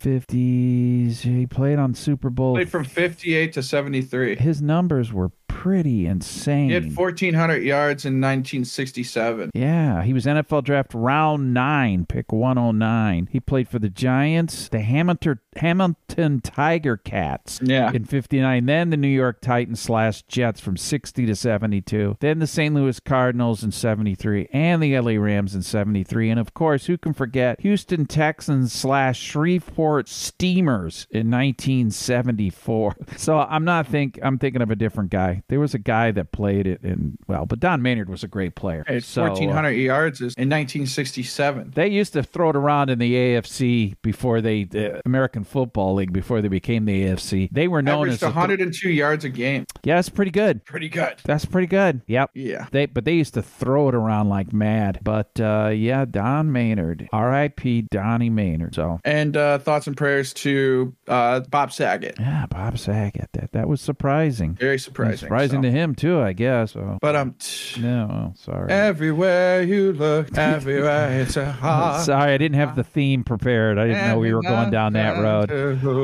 50s. 0.01 1.21
He 1.21 1.47
played 1.47 1.79
on 1.79 1.95
Super 1.95 2.31
Bowl. 2.31 2.55
Played 2.55 2.71
from 2.71 2.85
58 2.85 3.53
to 3.55 3.63
73. 3.63 4.37
his 4.37 4.63
numbers 4.63 5.13
were 5.13 5.31
pretty 5.53 6.07
insane. 6.07 6.69
He 6.69 6.75
had 6.75 6.97
1,400 6.97 7.63
yards 7.63 8.05
in 8.05 8.21
1967. 8.21 9.51
Yeah, 9.55 10.03
he 10.03 10.13
was 10.13 10.25
NFL 10.27 10.65
draft 10.65 10.93
round 10.95 11.55
nine, 11.55 12.07
pick 12.07 12.33
109. 12.33 13.29
He 13.31 13.39
played 13.41 13.69
for 13.69 13.79
the 13.79 13.89
Giants, 13.91 14.69
the 14.69 14.81
Hamilton, 14.81 15.39
Hamilton 15.57 16.41
Tiger 16.41 16.97
Cats 16.97 17.61
Yeah. 17.63 17.93
in 17.93 18.05
59, 18.05 18.67
then 18.67 18.91
the 18.91 18.97
New 18.97 19.09
York 19.09 19.41
Titans 19.41 19.81
slash 19.81 20.23
Jets 20.23 20.61
from 20.61 20.77
60 20.77 21.27
to 21.27 21.37
72, 21.37 22.17
then 22.21 22.39
the 22.39 22.47
St. 22.47 22.75
Louis 22.75 22.99
Cardinals 23.01 23.63
in 23.63 23.71
73, 23.71 24.49
and 24.53 24.83
the 24.83 24.99
LA 24.99 25.13
Rams 25.13 25.55
in 25.55 25.63
73. 25.63 26.31
And 26.31 26.41
of 26.41 26.55
course, 26.55 26.87
who 26.87 26.97
can 26.99 27.13
forget 27.13 27.61
Houston 27.61 28.07
Texans 28.07 28.73
slash 28.73 29.21
Shreveport 29.21 30.09
Steamers 30.09 31.07
in 31.11 31.31
1974. 31.31 32.97
So 33.17 33.39
I'm 33.39 33.65
not 33.65 33.87
think 33.87 34.19
I'm 34.23 34.39
thinking 34.39 34.63
of 34.63 34.71
a 34.71 34.75
different 34.77 35.11
guy. 35.11 35.42
There 35.49 35.61
was 35.61 35.75
a 35.75 35.79
guy 35.79 36.11
that 36.13 36.33
played 36.33 36.67
it 36.67 36.83
in 36.83 37.19
well, 37.29 37.47
but 37.47 37.61
Don 37.61 37.83
Maynard 37.83 38.09
was 38.09 38.23
a 38.25 38.29
great 38.29 38.55
player. 38.55 38.85
It's 38.87 39.07
So, 39.07 39.25
uh, 39.25 39.29
1,400 39.31 39.71
yards 39.71 40.21
is 40.21 40.35
in 40.35 40.49
1967. 40.49 41.73
they 41.75 41.89
used 41.89 42.13
to 42.15 42.23
throw 42.23 42.51
it 42.51 42.57
around 42.57 42.91
in 42.91 42.99
the 42.99 43.15
AFC 43.15 43.95
before 44.03 44.41
they, 44.41 44.65
the 44.65 45.01
American 45.07 45.45
Football 45.45 45.95
League, 45.95 46.13
before 46.13 46.41
they 46.43 46.49
became 46.49 46.85
the 46.85 47.05
AFC. 47.05 47.49
They 47.53 47.69
were 47.69 47.83
known 47.83 48.09
Averaged 48.09 48.15
as. 48.15 48.23
a 48.23 48.27
th- 48.27 48.35
102 48.37 48.91
yards 48.91 49.25
a 49.25 49.29
game. 49.29 49.65
yeah, 49.85 49.97
that's 49.97 50.09
pretty 50.09 50.31
good. 50.31 50.65
Pretty 50.65 50.89
good. 50.89 51.15
That's 51.25 51.45
pretty 51.45 51.67
good. 51.67 52.03
Yep. 52.07 52.31
Yeah. 52.35 52.67
They, 52.71 52.87
but 52.87 53.05
they 53.05 53.15
used 53.15 53.35
to 53.35 53.43
throw 53.43 53.89
it 53.89 53.95
around 53.95 54.29
like 54.29 54.53
mad. 54.53 55.01
But 55.03 55.39
uh, 55.41 55.71
yeah, 55.75 56.05
Don 56.05 56.53
Maynard, 56.53 57.09
R.I.P. 57.13 57.83
Donnie 57.91 58.31
Maynard. 58.31 58.75
So 58.75 59.01
And 59.05 59.37
uh, 59.37 59.59
thoughts 59.59 59.87
and 59.87 59.97
prayers 59.97 60.33
to 60.35 60.95
uh, 61.09 61.41
Bob 61.41 61.73
Saget. 61.73 62.17
yeah, 62.19 62.47
Bob 62.47 62.79
Saget. 62.79 63.29
That 63.33 63.53
that 63.53 63.69
was 63.69 63.81
surprising. 63.81 64.55
Very 64.55 64.79
surprising. 64.79 65.29
Surprising 65.33 65.59
so. 65.59 65.63
to 65.63 65.71
him 65.71 65.95
too, 65.95 66.21
I 66.21 66.33
guess. 66.33 66.77
Oh, 66.77 66.99
But 67.01 67.17
um, 67.17 67.35
no, 67.81 68.31
oh, 68.31 68.35
sorry. 68.37 68.71
everywhere 68.71 69.63
you 69.63 69.93
look, 69.93 70.29
everywhere 70.37 71.21
it's 71.21 71.37
a 71.37 71.51
heart. 71.51 72.05
Sorry, 72.05 72.35
I 72.35 72.39
didn't 72.39 72.59
have 72.59 72.77
the 72.77 72.85
theme 72.85 73.25
prepared. 73.25 73.79
I 73.79 73.87
didn't 73.87 74.09
know 74.09 74.19
we 74.19 74.35
were 74.35 74.43
going 74.43 74.71
down 74.71 74.93
that 74.93 75.23
road. 75.23 75.51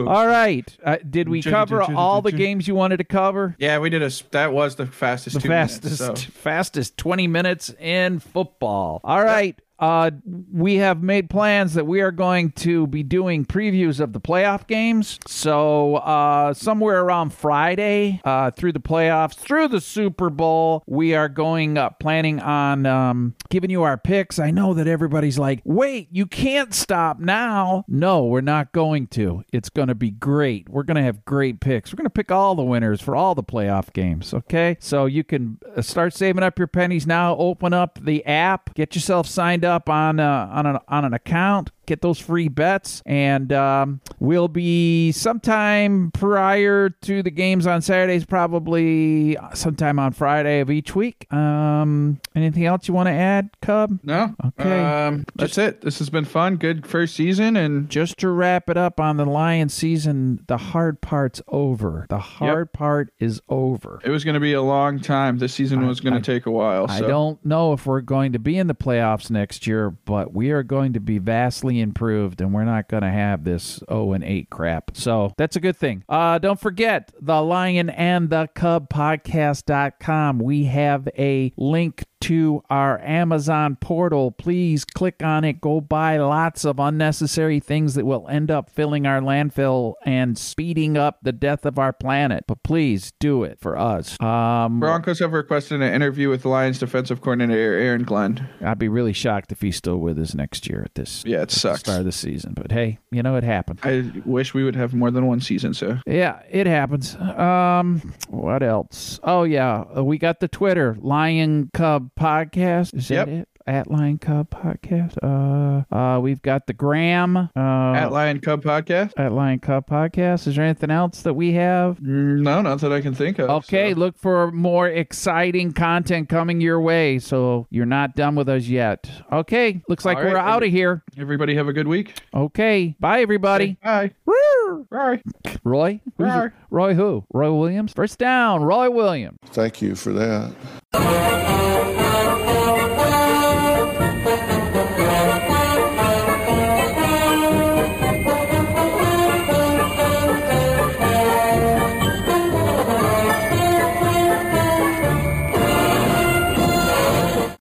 All 0.08 0.26
right. 0.26 0.76
Uh, 0.82 0.96
did 1.08 1.28
we 1.28 1.42
cover 1.42 1.82
all 1.82 2.22
the 2.22 2.32
games 2.32 2.66
you 2.66 2.74
wanted 2.74 2.98
to 2.98 3.04
cover? 3.04 3.54
Yeah, 3.58 3.78
we 3.78 3.90
did 3.90 4.02
a. 4.02 4.10
That 4.30 4.52
was 4.52 4.76
the 4.76 4.86
fastest. 4.86 5.34
The 5.34 5.40
two 5.42 5.48
fastest, 5.48 6.00
Minutes, 6.00 6.24
so. 6.24 6.30
fastest 6.32 6.96
20 6.96 7.26
minutes 7.26 7.70
in 7.78 8.18
football. 8.20 9.00
All 9.04 9.22
right. 9.22 9.60
Uh, 9.78 10.10
we 10.52 10.76
have 10.76 11.02
made 11.02 11.30
plans 11.30 11.74
that 11.74 11.86
we 11.86 12.00
are 12.00 12.10
going 12.10 12.50
to 12.50 12.86
be 12.88 13.02
doing 13.02 13.44
previews 13.44 14.00
of 14.00 14.12
the 14.12 14.20
playoff 14.20 14.66
games. 14.66 15.20
So, 15.26 15.96
uh, 15.96 16.52
somewhere 16.52 17.00
around 17.00 17.32
Friday, 17.32 18.20
uh, 18.24 18.50
through 18.50 18.72
the 18.72 18.80
playoffs, 18.80 19.34
through 19.34 19.68
the 19.68 19.80
Super 19.80 20.30
Bowl, 20.30 20.82
we 20.86 21.14
are 21.14 21.28
going, 21.28 21.78
uh, 21.78 21.90
planning 21.90 22.40
on, 22.40 22.86
um, 22.86 23.34
giving 23.50 23.70
you 23.70 23.82
our 23.84 23.96
picks. 23.96 24.40
I 24.40 24.50
know 24.50 24.74
that 24.74 24.88
everybody's 24.88 25.38
like, 25.38 25.60
wait, 25.64 26.08
you 26.10 26.26
can't 26.26 26.74
stop 26.74 27.20
now. 27.20 27.84
No, 27.86 28.24
we're 28.24 28.40
not 28.40 28.72
going 28.72 29.06
to. 29.08 29.44
It's 29.52 29.68
going 29.68 29.88
to 29.88 29.94
be 29.94 30.10
great. 30.10 30.68
We're 30.68 30.82
going 30.82 30.96
to 30.96 31.02
have 31.02 31.24
great 31.24 31.60
picks. 31.60 31.92
We're 31.92 31.98
going 31.98 32.06
to 32.06 32.10
pick 32.10 32.32
all 32.32 32.56
the 32.56 32.64
winners 32.64 33.00
for 33.00 33.14
all 33.14 33.36
the 33.36 33.44
playoff 33.44 33.92
games. 33.92 34.34
Okay. 34.34 34.76
So 34.80 35.06
you 35.06 35.22
can 35.22 35.58
uh, 35.76 35.82
start 35.82 36.14
saving 36.14 36.42
up 36.42 36.58
your 36.58 36.66
pennies 36.66 37.06
now. 37.06 37.36
Open 37.36 37.72
up 37.72 38.00
the 38.02 38.24
app, 38.26 38.74
get 38.74 38.96
yourself 38.96 39.28
signed 39.28 39.64
up 39.64 39.67
on, 39.88 40.20
uh, 40.20 40.48
on, 40.52 40.66
an, 40.66 40.78
on 40.88 41.04
an 41.04 41.14
account. 41.14 41.70
Get 41.88 42.02
those 42.02 42.18
free 42.18 42.48
bets, 42.48 43.02
and 43.06 43.50
um, 43.50 44.02
we'll 44.20 44.46
be 44.48 45.10
sometime 45.12 46.10
prior 46.12 46.90
to 46.90 47.22
the 47.22 47.30
games 47.30 47.66
on 47.66 47.80
Saturdays, 47.80 48.26
probably 48.26 49.38
sometime 49.54 49.98
on 49.98 50.12
Friday 50.12 50.60
of 50.60 50.70
each 50.70 50.94
week. 50.94 51.32
Um, 51.32 52.20
anything 52.36 52.66
else 52.66 52.88
you 52.88 52.92
want 52.92 53.06
to 53.06 53.12
add, 53.14 53.48
Cub? 53.62 53.98
No. 54.02 54.34
Okay. 54.60 54.84
Um, 54.84 55.24
that's 55.36 55.56
it. 55.56 55.80
This 55.80 55.98
has 55.98 56.10
been 56.10 56.26
fun. 56.26 56.56
Good 56.56 56.86
first 56.86 57.16
season, 57.16 57.56
and 57.56 57.88
just 57.88 58.18
to 58.18 58.28
wrap 58.28 58.68
it 58.68 58.76
up 58.76 59.00
on 59.00 59.16
the 59.16 59.24
Lion 59.24 59.70
season, 59.70 60.44
the 60.46 60.58
hard 60.58 61.00
part's 61.00 61.40
over. 61.48 62.04
The 62.10 62.18
hard 62.18 62.74
part 62.74 63.14
is 63.18 63.40
over. 63.48 63.98
it 64.04 64.10
was 64.10 64.24
going 64.24 64.34
to 64.34 64.40
be 64.40 64.52
a 64.52 64.60
long 64.60 65.00
time. 65.00 65.38
This 65.38 65.54
season 65.54 65.86
was 65.86 66.00
going 66.00 66.14
to 66.14 66.20
take 66.20 66.44
a 66.44 66.50
while. 66.50 66.84
I 66.90 67.00
don't 67.00 67.42
know 67.46 67.72
if 67.72 67.86
we're 67.86 68.02
going 68.02 68.32
to 68.32 68.38
be 68.38 68.58
in 68.58 68.66
the 68.66 68.74
playoffs 68.74 69.30
next 69.30 69.66
year, 69.66 69.88
but 69.88 70.34
we 70.34 70.50
are 70.50 70.62
going 70.62 70.92
to 70.92 71.00
be 71.00 71.16
vastly 71.16 71.77
improved, 71.80 72.40
and 72.40 72.52
we're 72.52 72.64
not 72.64 72.88
going 72.88 73.02
to 73.02 73.10
have 73.10 73.44
this 73.44 73.80
0 73.88 74.12
and 74.12 74.24
8 74.24 74.50
crap. 74.50 74.90
So 74.94 75.32
that's 75.36 75.56
a 75.56 75.60
good 75.60 75.76
thing. 75.76 76.04
Uh, 76.08 76.38
don't 76.38 76.60
forget 76.60 77.12
the 77.20 77.40
Lion 77.42 77.90
and 77.90 78.30
the 78.30 78.48
Cub 78.54 78.88
podcast.com. 78.88 80.38
We 80.38 80.64
have 80.64 81.08
a 81.18 81.52
link 81.56 82.04
to 82.20 82.62
our 82.70 83.00
Amazon 83.00 83.76
portal. 83.80 84.30
Please 84.30 84.84
click 84.84 85.22
on 85.22 85.44
it. 85.44 85.60
Go 85.60 85.80
buy 85.80 86.16
lots 86.16 86.64
of 86.64 86.78
unnecessary 86.78 87.60
things 87.60 87.94
that 87.94 88.04
will 88.04 88.26
end 88.28 88.50
up 88.50 88.70
filling 88.70 89.06
our 89.06 89.20
landfill 89.20 89.94
and 90.04 90.36
speeding 90.36 90.96
up 90.96 91.18
the 91.22 91.32
death 91.32 91.64
of 91.64 91.78
our 91.78 91.92
planet. 91.92 92.44
But 92.46 92.62
please 92.62 93.12
do 93.20 93.44
it 93.44 93.58
for 93.60 93.78
us. 93.78 94.20
Um, 94.20 94.80
Broncos 94.80 95.18
have 95.20 95.32
requested 95.32 95.80
an 95.82 95.92
interview 95.92 96.28
with 96.28 96.42
the 96.42 96.48
Lions 96.48 96.78
defensive 96.78 97.20
coordinator 97.20 97.74
Aaron 97.74 98.02
Glenn. 98.04 98.48
I'd 98.60 98.78
be 98.78 98.88
really 98.88 99.12
shocked 99.12 99.52
if 99.52 99.60
he's 99.60 99.76
still 99.76 99.98
with 99.98 100.18
us 100.18 100.34
next 100.34 100.68
year 100.68 100.82
at 100.84 100.94
this 100.94 101.22
Yeah, 101.26 101.42
it 101.42 101.50
sucks. 101.50 101.80
start 101.80 102.00
of 102.00 102.04
the 102.04 102.12
season. 102.12 102.54
But 102.54 102.72
hey, 102.72 102.98
you 103.10 103.22
know 103.22 103.36
it 103.36 103.44
happened. 103.44 103.80
I 103.82 104.10
wish 104.24 104.54
we 104.54 104.64
would 104.64 104.76
have 104.76 104.94
more 104.94 105.10
than 105.10 105.26
one 105.26 105.40
season. 105.40 105.74
So 105.74 105.98
Yeah, 106.06 106.42
it 106.50 106.66
happens. 106.66 107.14
Um, 107.16 108.12
what 108.28 108.62
else? 108.62 109.20
Oh 109.22 109.44
yeah, 109.44 109.84
uh, 109.96 110.04
we 110.04 110.18
got 110.18 110.40
the 110.40 110.48
Twitter 110.48 110.96
Lion 111.00 111.70
Cub 111.72 112.07
podcast. 112.18 112.94
Is 112.94 113.10
Yep. 113.10 113.26
that 113.26 113.32
it? 113.32 113.48
At 113.66 113.90
Lion 113.90 114.16
Cub 114.16 114.48
podcast. 114.48 115.18
Uh, 115.22 115.94
uh, 115.94 116.18
we've 116.20 116.40
got 116.40 116.66
the 116.66 116.72
Gram. 116.72 117.36
Uh, 117.36 117.48
at 117.54 118.10
Lion 118.10 118.40
Cub 118.40 118.62
podcast. 118.64 119.12
at 119.18 119.30
Lion 119.32 119.58
Cub 119.58 119.86
podcast. 119.86 120.46
Is 120.46 120.56
there 120.56 120.64
anything 120.64 120.90
else 120.90 121.20
that 121.20 121.34
we 121.34 121.52
have? 121.52 121.98
Mm, 121.98 122.40
No, 122.40 122.62
not 122.62 122.80
that 122.80 122.92
I 122.94 123.02
can 123.02 123.12
think 123.14 123.38
of. 123.38 123.50
Okay, 123.50 123.92
so. 123.92 123.98
look 123.98 124.16
for 124.16 124.50
more 124.52 124.88
exciting 124.88 125.72
content 125.72 126.30
coming 126.30 126.62
your 126.62 126.80
way. 126.80 127.18
So 127.18 127.66
you're 127.68 127.84
not 127.84 128.16
done 128.16 128.36
with 128.36 128.48
us 128.48 128.64
yet. 128.64 129.10
Okay, 129.30 129.82
looks 129.86 130.06
like 130.06 130.16
All 130.16 130.24
right, 130.24 130.32
we're 130.32 130.38
out 130.38 130.62
of 130.62 130.70
here. 130.70 131.02
Everybody 131.18 131.54
have 131.56 131.68
a 131.68 131.74
good 131.74 131.88
week. 131.88 132.18
Okay, 132.32 132.96
bye 132.98 133.20
everybody. 133.20 133.76
Bye. 133.84 134.12
Bye. 134.24 135.20
Roy? 135.62 136.00
Who's 136.16 136.26
Roy. 136.26 136.50
Roy 136.70 136.94
who? 136.94 137.24
Roy 137.34 137.52
Williams? 137.52 137.92
First 137.92 138.18
down, 138.18 138.62
Roy 138.62 138.88
Williams. 138.90 139.38
Thank 139.50 139.82
you 139.82 139.94
for 139.94 140.12
that. 140.14 140.54